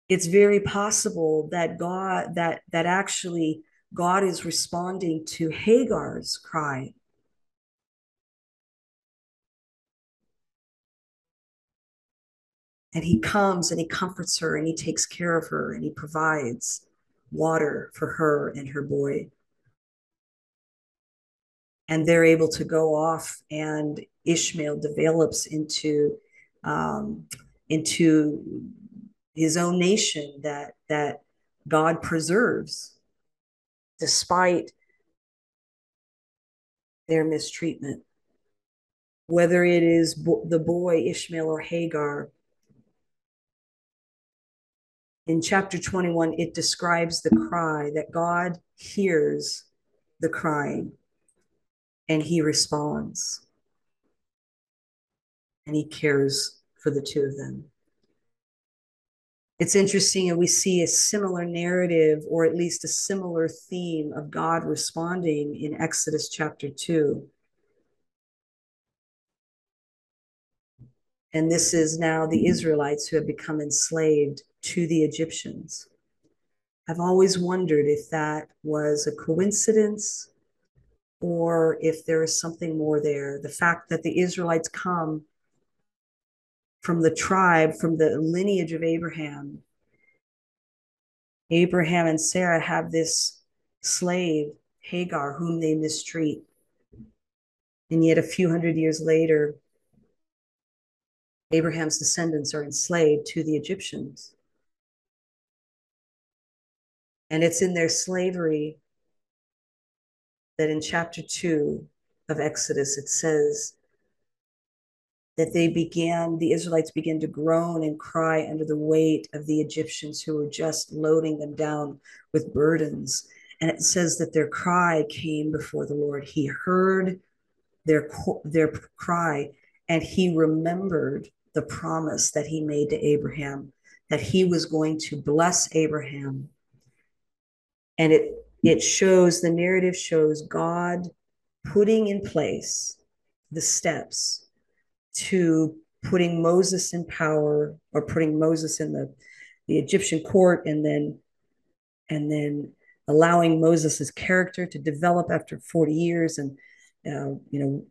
it's 0.08 0.26
very 0.26 0.62
possible 0.62 1.50
that 1.52 1.78
God, 1.78 2.36
that 2.36 2.62
that 2.72 2.86
actually 2.86 3.62
God 3.94 4.24
is 4.24 4.46
responding 4.46 5.26
to 5.26 5.50
Hagar's 5.50 6.38
cry. 6.38 6.94
And 12.94 13.04
he 13.04 13.20
comes 13.20 13.72
and 13.72 13.80
he 13.80 13.88
comforts 13.88 14.40
her 14.40 14.58
and 14.58 14.68
he 14.68 14.76
takes 14.76 15.06
care 15.06 15.38
of 15.38 15.48
her 15.48 15.74
and 15.74 15.84
he 15.84 15.92
provides 15.92 16.86
water 17.32 17.90
for 17.94 18.08
her 18.08 18.50
and 18.50 18.68
her 18.70 18.82
boy. 18.82 19.30
And 21.88 22.06
they're 22.06 22.26
able 22.26 22.50
to 22.50 22.64
go 22.64 22.96
off 22.96 23.42
and 23.50 24.00
Ishmael 24.26 24.80
develops 24.80 25.46
into 25.46 26.18
um, 26.64 27.26
into 27.70 28.64
his 29.34 29.58
own 29.58 29.80
nation 29.80 30.42
that 30.44 30.74
that 30.90 31.22
God 31.68 32.02
preserves 32.02 32.98
despite 34.00 34.72
their 37.08 37.24
mistreatment. 37.24 38.04
Whether 39.28 39.64
it 39.64 39.84
is 39.84 40.16
bo- 40.16 40.46
the 40.48 40.60
boy 40.60 41.06
Ishmael 41.08 41.48
or 41.48 41.62
Hagar 41.62 42.30
in 45.32 45.42
chapter 45.42 45.78
21 45.78 46.34
it 46.38 46.54
describes 46.54 47.22
the 47.22 47.30
cry 47.30 47.90
that 47.96 48.12
God 48.12 48.58
hears 48.76 49.64
the 50.20 50.28
crying 50.28 50.92
and 52.10 52.22
he 52.22 52.42
responds 52.42 53.48
and 55.66 55.74
he 55.74 55.86
cares 55.86 56.60
for 56.84 56.92
the 56.92 57.02
two 57.02 57.22
of 57.22 57.38
them. 57.38 57.64
It's 59.60 59.76
interesting, 59.76 60.30
and 60.30 60.40
we 60.40 60.48
see 60.48 60.82
a 60.82 60.88
similar 60.88 61.46
narrative, 61.46 62.24
or 62.28 62.46
at 62.46 62.56
least 62.56 62.84
a 62.84 62.88
similar 62.88 63.48
theme 63.48 64.12
of 64.12 64.32
God 64.32 64.64
responding 64.64 65.56
in 65.56 65.80
Exodus 65.80 66.30
chapter 66.30 66.68
2. 66.68 67.26
And 71.34 71.50
this 71.50 71.74
is 71.74 71.98
now 71.98 72.26
the 72.26 72.38
mm-hmm. 72.38 72.48
Israelites 72.48 73.08
who 73.08 73.18
have 73.18 73.28
become 73.28 73.62
enslaved 73.62 74.44
to 74.64 74.88
the 74.88 75.04
Egyptians. 75.04 75.88
I've 76.90 77.00
always 77.00 77.40
wondered 77.40 77.86
if 77.86 78.10
that 78.10 78.50
was 78.64 79.08
a 79.08 79.16
coincidence 79.16 80.30
or 81.22 81.78
if 81.82 82.06
there 82.06 82.24
is 82.24 82.40
something 82.40 82.78
more 82.78 83.00
there. 83.00 83.40
The 83.42 83.50
fact 83.50 83.90
that 83.90 84.04
the 84.04 84.20
Israelites 84.20 84.68
come 84.68 85.24
from 86.82 87.02
the 87.02 87.14
tribe, 87.14 87.76
from 87.76 87.98
the 87.98 88.18
lineage 88.18 88.74
of 88.74 88.84
Abraham. 88.84 89.60
Abraham 91.52 92.08
and 92.08 92.20
Sarah 92.20 92.60
have 92.60 92.92
this 92.92 93.42
slave, 93.82 94.48
Hagar, 94.80 95.34
whom 95.34 95.60
they 95.60 95.76
mistreat. 95.76 96.44
And 97.92 98.04
yet, 98.04 98.18
a 98.18 98.24
few 98.24 98.50
hundred 98.50 98.78
years 98.78 99.02
later, 99.02 99.56
Abraham's 101.52 101.98
descendants 101.98 102.54
are 102.54 102.64
enslaved 102.64 103.26
to 103.28 103.44
the 103.44 103.56
Egyptians. 103.56 104.34
And 107.30 107.44
it's 107.44 107.62
in 107.62 107.74
their 107.74 107.90
slavery 107.90 108.78
that 110.58 110.70
in 110.70 110.82
chapter 110.82 111.22
2 111.22 111.88
of 112.30 112.40
Exodus 112.40 112.98
it 112.98 113.10
says 113.10 113.74
that 115.38 115.54
they 115.54 115.68
began, 115.68 116.38
the 116.38 116.52
Israelites 116.52 116.92
began 116.92 117.20
to 117.22 117.28
groan 117.28 117.84
and 117.84 118.00
cry 118.00 118.46
under 118.50 118.66
the 118.66 118.78
weight 118.78 119.28
of 119.34 119.46
the 119.46 119.62
Egyptians 119.62 120.22
who 120.22 120.36
were 120.36 120.50
just 120.50 120.92
loading 120.92 121.40
them 121.40 121.56
down 121.56 122.00
with 122.34 122.54
burdens. 122.54 123.28
And 123.62 123.72
it 123.72 123.82
says 123.82 124.18
that 124.18 124.34
their 124.34 124.48
cry 124.48 125.06
came 125.10 125.52
before 125.52 125.86
the 125.86 125.96
Lord. 125.96 126.26
He 126.26 126.48
heard 126.48 127.20
their, 127.86 128.10
their 128.44 128.72
cry 128.98 129.52
and 129.88 130.04
he 130.04 130.36
remembered 130.36 131.30
the 131.54 131.62
promise 131.62 132.32
that 132.32 132.48
he 132.48 132.62
made 132.62 132.90
to 132.90 132.98
Abraham 132.98 133.74
that 134.12 134.22
he 134.22 134.44
was 134.44 134.66
going 134.66 135.00
to 135.00 135.16
bless 135.22 135.74
Abraham. 135.74 136.50
And 137.98 138.12
it 138.14 138.34
it 138.64 138.84
shows 138.84 139.42
the 139.42 139.50
narrative 139.50 139.96
shows 139.96 140.44
God 140.44 141.08
putting 141.66 142.08
in 142.08 142.22
place 142.22 142.98
the 143.52 143.62
steps 143.62 144.46
to 145.14 145.76
putting 146.04 146.42
Moses 146.42 146.94
in 146.94 147.06
power 147.06 147.76
or 147.94 148.06
putting 148.06 148.38
Moses 148.38 148.80
in 148.80 148.92
the 148.92 149.14
the 149.68 149.80
Egyptian 149.80 150.22
court 150.22 150.66
and 150.66 150.86
then 150.86 151.20
and 152.10 152.30
then 152.30 152.74
allowing 153.08 153.62
Moses's 153.62 154.12
character 154.12 154.66
to 154.66 154.78
develop 154.78 155.28
after 155.32 155.60
40 155.60 155.94
years 155.94 156.38
and 156.38 156.58
uh, 157.08 157.40
you 157.50 157.60
know 157.60 157.86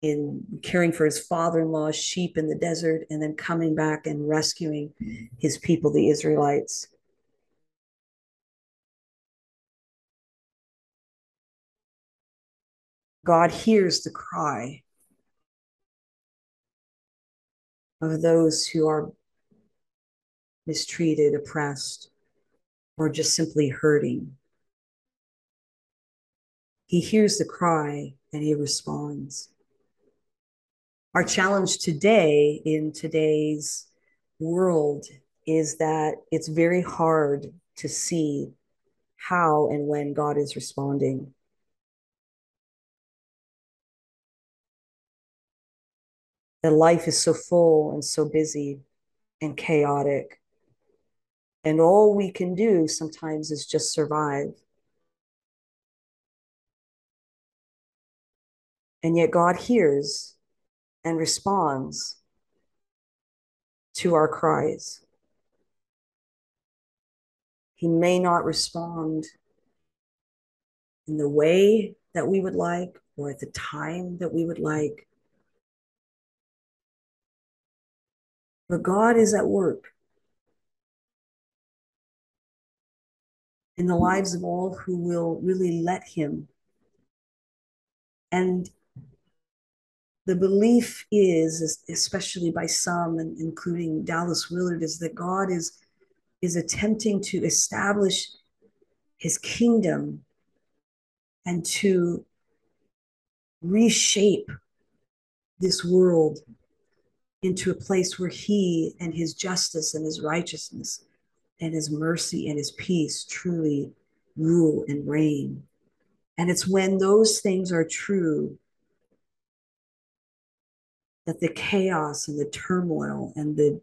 in 0.00 0.44
caring 0.62 0.92
for 0.92 1.04
his 1.04 1.18
father-in-law's 1.18 1.96
sheep 1.96 2.38
in 2.38 2.48
the 2.48 2.54
desert 2.54 3.04
and 3.10 3.20
then 3.22 3.34
coming 3.34 3.74
back 3.74 4.06
and 4.06 4.28
rescuing 4.28 4.92
his 5.38 5.58
people 5.58 5.92
the 5.92 6.08
Israelites 6.08 6.86
God 13.28 13.50
hears 13.50 14.00
the 14.00 14.10
cry 14.10 14.82
of 18.00 18.22
those 18.22 18.66
who 18.66 18.88
are 18.88 19.12
mistreated, 20.66 21.34
oppressed, 21.34 22.08
or 22.96 23.10
just 23.10 23.34
simply 23.34 23.68
hurting. 23.68 24.34
He 26.86 27.00
hears 27.00 27.36
the 27.36 27.44
cry 27.44 28.14
and 28.32 28.42
he 28.42 28.54
responds. 28.54 29.50
Our 31.14 31.24
challenge 31.24 31.78
today 31.78 32.60
in 32.64 32.92
today's 32.92 33.86
world 34.38 35.06
is 35.46 35.78
that 35.78 36.16
it's 36.30 36.48
very 36.48 36.82
hard 36.82 37.52
to 37.76 37.88
see 37.88 38.52
how 39.16 39.68
and 39.70 39.88
when 39.88 40.12
God 40.12 40.36
is 40.36 40.54
responding. 40.54 41.34
that 46.62 46.72
life 46.72 47.06
is 47.06 47.20
so 47.20 47.32
full 47.32 47.92
and 47.92 48.04
so 48.04 48.28
busy 48.28 48.80
and 49.40 49.56
chaotic. 49.56 50.40
And 51.64 51.80
all 51.80 52.14
we 52.14 52.30
can 52.30 52.54
do 52.54 52.88
sometimes 52.88 53.50
is 53.50 53.66
just 53.66 53.92
survive. 53.92 54.54
And 59.02 59.16
yet 59.16 59.30
God 59.30 59.56
hears 59.56 60.34
and 61.08 61.16
responds 61.16 62.16
to 63.94 64.14
our 64.14 64.28
cries. 64.28 65.00
He 67.74 67.88
may 67.88 68.18
not 68.18 68.44
respond 68.44 69.24
in 71.06 71.16
the 71.16 71.28
way 71.28 71.94
that 72.12 72.28
we 72.28 72.40
would 72.40 72.54
like 72.54 73.00
or 73.16 73.30
at 73.30 73.38
the 73.40 73.46
time 73.46 74.18
that 74.18 74.32
we 74.32 74.44
would 74.44 74.58
like, 74.58 75.08
But 78.68 78.82
God 78.82 79.16
is 79.16 79.32
at 79.32 79.46
work 79.46 79.94
in 83.78 83.86
the 83.86 83.96
lives 83.96 84.34
of 84.34 84.44
all 84.44 84.74
who 84.74 84.98
will 84.98 85.40
really 85.42 85.80
let 85.80 86.02
Him. 86.06 86.48
And 88.30 88.68
the 90.28 90.36
belief 90.36 91.06
is, 91.10 91.82
especially 91.88 92.50
by 92.50 92.66
some, 92.66 93.18
and 93.18 93.40
including 93.40 94.04
Dallas 94.04 94.50
Willard, 94.50 94.82
is 94.82 94.98
that 94.98 95.14
God 95.14 95.50
is, 95.50 95.80
is 96.42 96.54
attempting 96.54 97.22
to 97.22 97.42
establish 97.46 98.28
His 99.16 99.38
kingdom 99.38 100.22
and 101.46 101.64
to 101.64 102.26
reshape 103.62 104.50
this 105.60 105.82
world 105.82 106.40
into 107.42 107.70
a 107.70 107.74
place 107.74 108.18
where 108.18 108.28
he 108.28 108.94
and 109.00 109.14
his 109.14 109.32
justice 109.32 109.94
and 109.94 110.04
his 110.04 110.20
righteousness 110.20 111.06
and 111.62 111.72
his 111.72 111.90
mercy 111.90 112.50
and 112.50 112.58
his 112.58 112.72
peace 112.72 113.24
truly 113.24 113.90
rule 114.36 114.84
and 114.88 115.08
reign. 115.08 115.62
And 116.36 116.50
it's 116.50 116.68
when 116.68 116.98
those 116.98 117.40
things 117.40 117.72
are 117.72 117.84
true 117.84 118.58
that 121.28 121.40
the 121.40 121.52
chaos 121.52 122.26
and 122.26 122.40
the 122.40 122.46
turmoil 122.46 123.34
and 123.36 123.54
the 123.54 123.78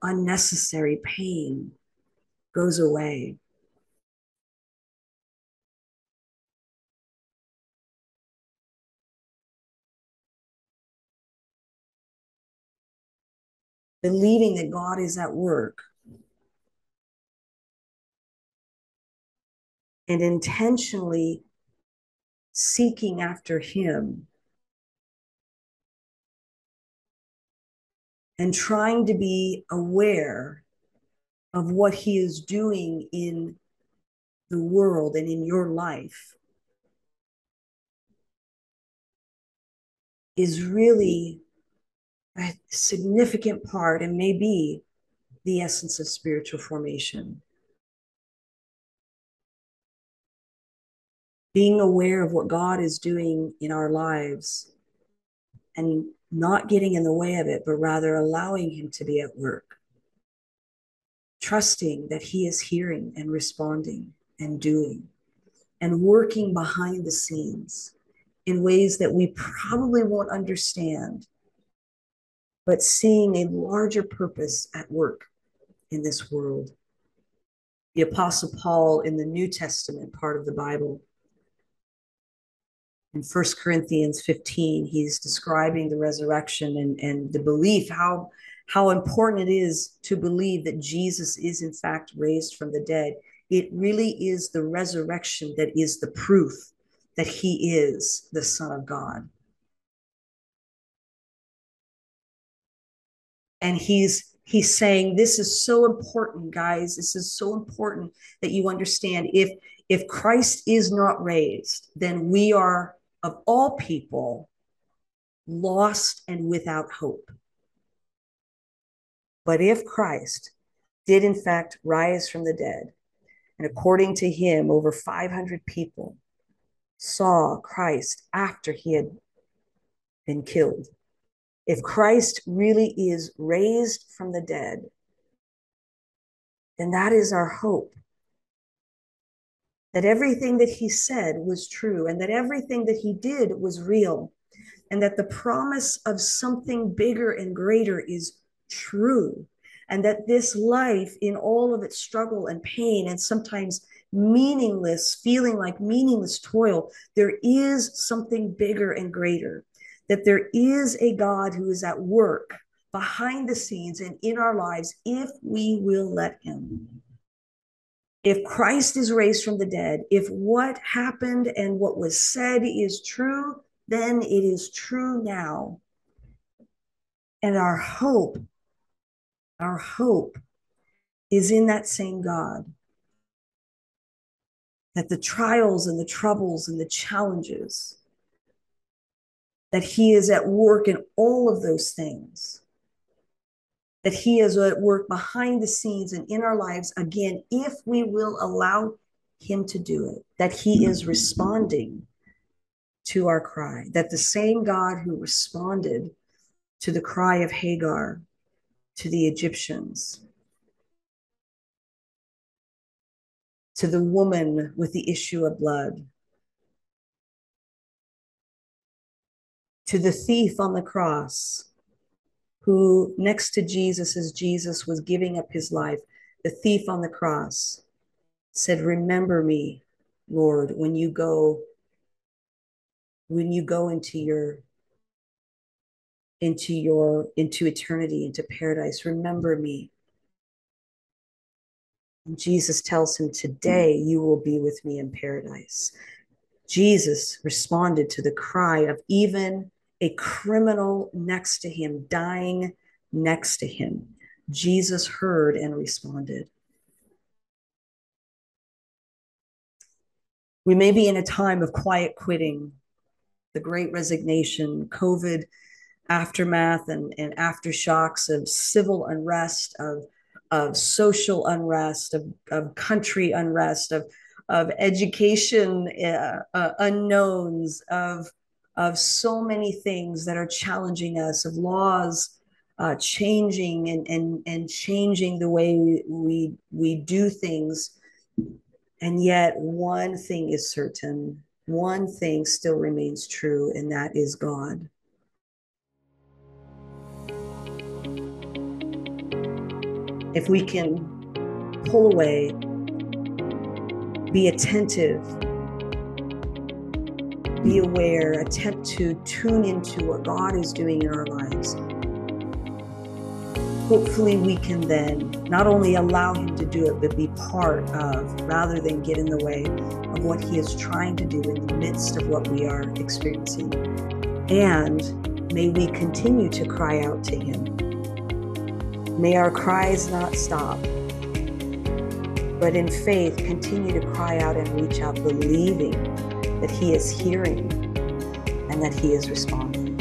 unnecessary 0.00 0.98
pain 1.04 1.70
goes 2.54 2.78
away. 2.78 3.36
believing 14.02 14.54
that 14.54 14.70
God 14.70 15.00
is 15.00 15.18
at 15.18 15.32
work 15.32 15.82
and 20.06 20.22
intentionally 20.22 21.42
seeking 22.52 23.20
after 23.20 23.58
Him 23.58 24.28
and 28.38 28.52
trying 28.52 29.06
to 29.06 29.14
be 29.14 29.64
aware 29.70 30.62
of 31.54 31.70
what 31.70 31.94
He 31.94 32.18
is 32.18 32.40
doing 32.40 33.08
in 33.12 33.56
the 34.50 34.62
world 34.62 35.16
and 35.16 35.28
in 35.28 35.44
your 35.44 35.68
life 35.68 36.34
is 40.36 40.62
really 40.62 41.40
a 42.36 42.52
significant 42.68 43.64
part 43.64 44.02
and 44.02 44.16
may 44.16 44.32
be 44.32 44.82
the 45.44 45.62
essence 45.62 45.98
of 45.98 46.06
spiritual 46.06 46.60
formation. 46.60 47.40
Being 51.54 51.80
aware 51.80 52.22
of 52.22 52.32
what 52.32 52.48
God 52.48 52.80
is 52.80 52.98
doing 52.98 53.54
in 53.60 53.72
our 53.72 53.88
lives 53.88 54.70
and 55.76 56.04
not 56.30 56.68
getting 56.68 56.94
in 56.94 57.04
the 57.04 57.12
way 57.12 57.36
of 57.36 57.46
it, 57.46 57.62
but 57.64 57.74
rather 57.74 58.14
allowing 58.14 58.70
Him 58.70 58.90
to 58.92 59.04
be 59.04 59.20
at 59.20 59.36
work. 59.36 59.76
Trusting 61.40 62.08
that 62.08 62.22
He 62.22 62.46
is 62.46 62.60
hearing 62.60 63.12
and 63.16 63.30
responding 63.30 64.12
and 64.38 64.60
doing 64.60 65.08
and 65.80 66.00
working 66.00 66.52
behind 66.52 67.04
the 67.04 67.12
scenes 67.12 67.92
in 68.46 68.62
ways 68.62 68.98
that 68.98 69.12
we 69.12 69.28
probably 69.28 70.02
won't 70.02 70.30
understand 70.30 71.26
but 72.66 72.82
seeing 72.82 73.36
a 73.36 73.48
larger 73.48 74.02
purpose 74.02 74.68
at 74.74 74.90
work 74.90 75.26
in 75.92 76.02
this 76.02 76.30
world. 76.30 76.70
The 77.94 78.02
Apostle 78.02 78.50
Paul 78.60 79.00
in 79.00 79.16
the 79.16 79.24
New 79.24 79.48
Testament 79.48 80.12
part 80.12 80.36
of 80.36 80.44
the 80.44 80.52
Bible, 80.52 81.00
in 83.16 83.22
1 83.22 83.44
Corinthians 83.62 84.20
15, 84.20 84.84
he's 84.84 85.18
describing 85.18 85.88
the 85.88 85.96
resurrection 85.96 86.76
and, 86.76 87.00
and 87.00 87.32
the 87.32 87.38
belief, 87.38 87.88
how, 87.88 88.30
how 88.68 88.90
important 88.90 89.48
it 89.48 89.52
is 89.52 89.96
to 90.02 90.16
believe 90.16 90.64
that 90.64 90.80
Jesus 90.80 91.38
is 91.38 91.62
in 91.62 91.72
fact 91.72 92.12
raised 92.14 92.56
from 92.56 92.72
the 92.72 92.84
dead. 92.86 93.14
It 93.48 93.70
really 93.72 94.10
is 94.10 94.50
the 94.50 94.64
resurrection 94.64 95.54
that 95.56 95.70
is 95.74 95.98
the 95.98 96.10
proof 96.10 96.52
that 97.16 97.26
he 97.26 97.74
is 97.74 98.28
the 98.32 98.42
Son 98.42 98.70
of 98.70 98.84
God. 98.84 99.28
And 103.62 103.78
he's 103.78 104.36
he's 104.44 104.76
saying 104.76 105.16
this 105.16 105.38
is 105.40 105.64
so 105.64 105.86
important 105.86 106.54
guys 106.54 106.94
this 106.94 107.16
is 107.16 107.32
so 107.32 107.56
important 107.56 108.12
that 108.42 108.52
you 108.52 108.68
understand 108.68 109.28
if 109.32 109.50
if 109.88 110.06
christ 110.06 110.62
is 110.68 110.92
not 110.92 111.20
raised 111.20 111.88
then 111.96 112.28
we 112.28 112.52
are 112.52 112.94
of 113.22 113.38
all 113.46 113.76
people 113.76 114.48
lost 115.46 116.22
and 116.26 116.48
without 116.48 116.90
hope 116.90 117.30
but 119.44 119.60
if 119.60 119.84
christ 119.84 120.50
did 121.06 121.22
in 121.22 121.34
fact 121.34 121.78
rise 121.84 122.28
from 122.28 122.44
the 122.44 122.54
dead 122.54 122.92
and 123.58 123.66
according 123.66 124.14
to 124.14 124.30
him 124.30 124.70
over 124.70 124.90
500 124.90 125.64
people 125.66 126.16
saw 126.96 127.56
christ 127.58 128.24
after 128.32 128.72
he 128.72 128.94
had 128.94 129.10
been 130.26 130.42
killed 130.42 130.88
if 131.66 131.82
Christ 131.82 132.40
really 132.46 132.94
is 132.96 133.32
raised 133.38 134.06
from 134.16 134.32
the 134.32 134.40
dead, 134.40 134.84
then 136.78 136.92
that 136.92 137.12
is 137.12 137.32
our 137.32 137.48
hope. 137.48 137.92
That 139.96 140.04
everything 140.04 140.58
that 140.58 140.68
he 140.68 140.90
said 140.90 141.36
was 141.38 141.70
true, 141.70 142.06
and 142.06 142.20
that 142.20 142.28
everything 142.28 142.84
that 142.84 143.00
he 143.02 143.14
did 143.14 143.58
was 143.58 143.80
real, 143.80 144.30
and 144.90 145.02
that 145.02 145.16
the 145.16 145.24
promise 145.24 145.98
of 146.04 146.20
something 146.20 146.94
bigger 146.94 147.32
and 147.32 147.56
greater 147.56 148.00
is 148.00 148.34
true, 148.70 149.46
and 149.88 150.04
that 150.04 150.26
this 150.26 150.54
life, 150.54 151.14
in 151.22 151.34
all 151.34 151.74
of 151.74 151.82
its 151.82 151.98
struggle 151.98 152.48
and 152.48 152.62
pain, 152.62 153.08
and 153.08 153.18
sometimes 153.18 153.86
meaningless, 154.12 155.14
feeling 155.24 155.56
like 155.56 155.80
meaningless 155.80 156.40
toil, 156.40 156.90
there 157.14 157.38
is 157.42 157.98
something 158.06 158.52
bigger 158.52 158.92
and 158.92 159.10
greater 159.10 159.64
that 160.10 160.26
there 160.26 160.50
is 160.52 160.98
a 161.00 161.16
God 161.16 161.54
who 161.54 161.70
is 161.70 161.82
at 161.82 161.98
work 161.98 162.50
behind 162.92 163.48
the 163.48 163.56
scenes 163.56 164.02
and 164.02 164.18
in 164.20 164.36
our 164.36 164.56
lives 164.56 164.94
if 165.06 165.30
we 165.42 165.78
will 165.80 166.12
let 166.12 166.38
him. 166.42 166.86
If 168.26 168.42
Christ 168.42 168.96
is 168.96 169.12
raised 169.12 169.44
from 169.44 169.58
the 169.58 169.66
dead, 169.66 170.02
if 170.10 170.28
what 170.28 170.78
happened 170.78 171.46
and 171.46 171.78
what 171.78 171.96
was 171.96 172.20
said 172.20 172.64
is 172.64 173.00
true, 173.00 173.62
then 173.86 174.20
it 174.20 174.42
is 174.42 174.68
true 174.68 175.22
now. 175.22 175.80
And 177.40 177.56
our 177.56 177.76
hope, 177.76 178.38
our 179.60 179.78
hope 179.78 180.38
is 181.30 181.52
in 181.52 181.66
that 181.66 181.86
same 181.86 182.20
God. 182.20 182.64
That 184.96 185.08
the 185.08 185.18
trials 185.18 185.86
and 185.86 185.96
the 185.96 186.04
troubles 186.04 186.66
and 186.66 186.80
the 186.80 186.88
challenges 186.88 187.96
that 189.70 189.84
He 189.84 190.14
is 190.14 190.30
at 190.30 190.48
work 190.48 190.88
in 190.88 191.04
all 191.14 191.48
of 191.48 191.62
those 191.62 191.92
things. 191.92 192.62
That 194.06 194.14
He 194.14 194.38
is 194.38 194.56
at 194.56 194.80
work 194.80 195.08
behind 195.08 195.60
the 195.60 195.66
scenes 195.66 196.12
and 196.12 196.30
in 196.30 196.42
our 196.42 196.54
lives, 196.54 196.92
again, 196.96 197.42
if 197.50 197.72
we 197.86 198.04
will 198.04 198.38
allow 198.40 198.94
Him 199.40 199.66
to 199.66 199.80
do 199.80 200.08
it, 200.10 200.24
that 200.38 200.52
He 200.52 200.86
is 200.86 201.08
responding 201.08 202.06
to 203.06 203.26
our 203.26 203.40
cry, 203.40 203.86
that 203.94 204.10
the 204.10 204.16
same 204.16 204.62
God 204.62 204.98
who 205.04 205.16
responded 205.16 206.12
to 206.82 206.92
the 206.92 207.00
cry 207.00 207.38
of 207.38 207.50
Hagar 207.50 208.20
to 208.98 209.10
the 209.10 209.26
Egyptians, 209.26 210.20
to 213.74 213.88
the 213.88 214.04
woman 214.04 214.72
with 214.76 214.92
the 214.92 215.10
issue 215.10 215.44
of 215.44 215.58
blood, 215.58 216.06
to 219.86 219.98
the 219.98 220.12
thief 220.12 220.60
on 220.60 220.74
the 220.74 220.82
cross, 220.82 221.64
who 222.66 223.14
next 223.16 223.52
to 223.52 223.64
Jesus, 223.64 224.16
as 224.16 224.32
Jesus 224.32 224.86
was 224.86 225.00
giving 225.00 225.38
up 225.38 225.46
his 225.50 225.70
life, 225.72 226.00
the 226.42 226.50
thief 226.50 226.88
on 226.88 227.00
the 227.00 227.08
cross 227.08 227.80
said, 228.52 228.80
Remember 228.80 229.42
me, 229.42 229.82
Lord, 230.28 230.72
when 230.74 230.96
you 230.96 231.10
go, 231.10 231.60
when 233.28 233.52
you 233.52 233.62
go 233.62 233.88
into 233.88 234.18
your 234.18 234.58
into 236.40 236.74
your 236.74 237.28
into 237.36 237.66
eternity 237.66 238.26
into 238.26 238.42
paradise. 238.42 239.04
Remember 239.04 239.56
me. 239.56 239.90
Jesus 242.34 242.82
tells 242.82 243.18
him 243.18 243.32
today 243.32 243.94
you 243.96 244.20
will 244.20 244.40
be 244.40 244.58
with 244.58 244.84
me 244.84 244.98
in 244.98 245.10
paradise. 245.10 245.92
Jesus 246.68 247.38
responded 247.44 248.10
to 248.10 248.22
the 248.22 248.32
cry 248.32 248.80
of 248.80 249.00
even 249.08 249.70
a 250.00 250.10
criminal 250.14 251.10
next 251.12 251.60
to 251.60 251.70
him, 251.70 252.06
dying 252.08 252.74
next 253.12 253.58
to 253.58 253.66
him. 253.66 254.08
Jesus 254.50 255.06
heard 255.06 255.56
and 255.56 255.76
responded. 255.76 256.48
We 260.64 260.74
may 260.74 260.90
be 260.90 261.06
in 261.06 261.16
a 261.16 261.22
time 261.22 261.62
of 261.62 261.72
quiet 261.72 262.14
quitting, 262.16 262.72
the 263.54 263.60
great 263.60 263.92
resignation, 263.92 264.86
COVID 264.86 265.44
aftermath 266.08 266.88
and, 266.88 267.14
and 267.18 267.36
aftershocks 267.36 268.28
of 268.28 268.48
civil 268.48 269.06
unrest, 269.06 269.76
of, 269.78 270.04
of 270.50 270.76
social 270.76 271.46
unrest, 271.46 272.14
of, 272.14 272.26
of 272.50 272.74
country 272.74 273.32
unrest, 273.32 273.92
of, 273.92 274.12
of 274.48 274.70
education 274.78 275.88
uh, 276.04 276.42
uh, 276.52 276.72
unknowns, 276.78 277.82
of 277.90 278.28
of 278.76 278.98
so 278.98 279.42
many 279.42 279.72
things 279.72 280.24
that 280.26 280.36
are 280.36 280.46
challenging 280.46 281.18
us, 281.18 281.44
of 281.44 281.54
laws 281.54 282.36
uh, 282.78 282.94
changing 282.96 283.88
and, 283.88 284.06
and, 284.08 284.42
and 284.46 284.68
changing 284.68 285.38
the 285.38 285.48
way 285.48 285.74
we, 285.74 286.02
we, 286.08 286.52
we 286.70 286.94
do 286.96 287.30
things. 287.30 287.92
And 289.00 289.22
yet, 289.22 289.56
one 289.56 290.16
thing 290.16 290.50
is 290.50 290.70
certain, 290.70 291.42
one 291.66 292.06
thing 292.06 292.44
still 292.44 292.76
remains 292.76 293.26
true, 293.26 293.72
and 293.74 293.90
that 293.92 294.14
is 294.14 294.34
God. 294.34 294.88
If 300.34 300.48
we 300.50 300.62
can 300.62 300.98
pull 301.86 302.12
away, 302.12 302.52
be 304.32 304.48
attentive 304.48 305.24
be 307.62 307.78
aware, 307.78 308.32
attempt 308.32 308.86
to 308.86 309.14
tune 309.24 309.64
into 309.64 310.04
what 310.04 310.24
God 310.24 310.56
is 310.56 310.72
doing 310.72 311.02
in 311.02 311.08
our 311.08 311.26
lives. 311.26 311.74
Hopefully, 313.88 314.36
we 314.36 314.56
can 314.56 314.80
then 314.80 315.30
not 315.48 315.66
only 315.66 315.94
allow 315.94 316.34
Him 316.34 316.56
to 316.56 316.64
do 316.64 316.86
it, 316.86 317.00
but 317.00 317.16
be 317.16 317.28
part 317.50 317.88
of, 317.90 318.40
rather 318.42 318.80
than 318.80 319.02
get 319.02 319.16
in 319.16 319.26
the 319.26 319.44
way 319.44 319.64
of 319.64 320.24
what 320.24 320.42
He 320.42 320.58
is 320.58 320.74
trying 320.74 321.14
to 321.16 321.24
do 321.24 321.40
in 321.42 321.66
the 321.66 321.74
midst 321.74 322.16
of 322.16 322.26
what 322.26 322.48
we 322.48 322.66
are 322.66 322.82
experiencing. 322.96 323.72
And 324.50 325.52
may 325.52 325.68
we 325.68 325.86
continue 325.86 326.48
to 326.48 326.66
cry 326.66 327.04
out 327.04 327.22
to 327.24 327.36
Him. 327.36 327.76
May 329.20 329.36
our 329.36 329.50
cries 329.52 330.08
not 330.08 330.34
stop, 330.34 330.80
but 332.58 332.74
in 332.74 332.88
faith 332.90 333.36
continue 333.36 334.00
to 334.00 334.06
cry 334.08 334.38
out 334.38 334.56
and 334.56 334.68
reach 334.80 335.00
out, 335.00 335.14
believing 335.14 335.94
that 336.60 336.70
He 336.70 336.94
is 336.94 337.10
hearing 337.10 337.70
and 338.70 338.82
that 338.82 338.94
He 338.94 339.12
is 339.12 339.28
responding. 339.28 339.96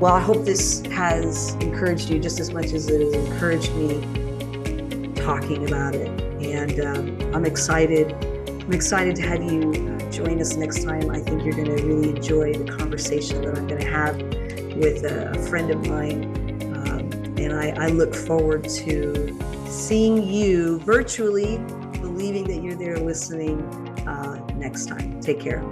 Well, 0.00 0.14
I 0.14 0.20
hope 0.20 0.46
this 0.46 0.80
has 0.86 1.52
encouraged 1.56 2.08
you 2.08 2.18
just 2.18 2.40
as 2.40 2.54
much 2.54 2.72
as 2.72 2.88
it 2.88 3.02
has 3.02 3.12
encouraged 3.12 3.74
me 3.74 4.00
talking 5.14 5.66
about 5.68 5.94
it. 5.94 6.08
And 6.42 6.80
um, 6.80 7.34
I'm 7.34 7.44
excited. 7.44 8.12
I'm 8.48 8.72
excited 8.72 9.14
to 9.16 9.22
have 9.22 9.42
you 9.42 9.98
join 10.10 10.40
us 10.40 10.56
next 10.56 10.84
time. 10.84 11.10
I 11.10 11.20
think 11.20 11.44
you're 11.44 11.52
going 11.52 11.76
to 11.76 11.84
really 11.84 12.16
enjoy 12.16 12.54
the 12.54 12.64
conversation 12.64 13.42
that 13.42 13.58
I'm 13.58 13.66
going 13.66 13.80
to 13.80 13.90
have 13.90 14.16
with 14.76 15.04
a, 15.04 15.34
friend 15.48 15.70
of 15.70 15.86
mine. 15.86 16.24
Um, 16.74 17.12
and 17.36 17.52
I, 17.52 17.70
I 17.84 17.88
look 17.88 18.14
forward 18.14 18.64
to 18.64 19.38
seeing 19.66 20.22
you 20.22 20.78
virtually 20.80 21.58
listening 23.10 23.60
uh, 24.06 24.38
next 24.54 24.86
time. 24.86 25.20
Take 25.20 25.40
care. 25.40 25.64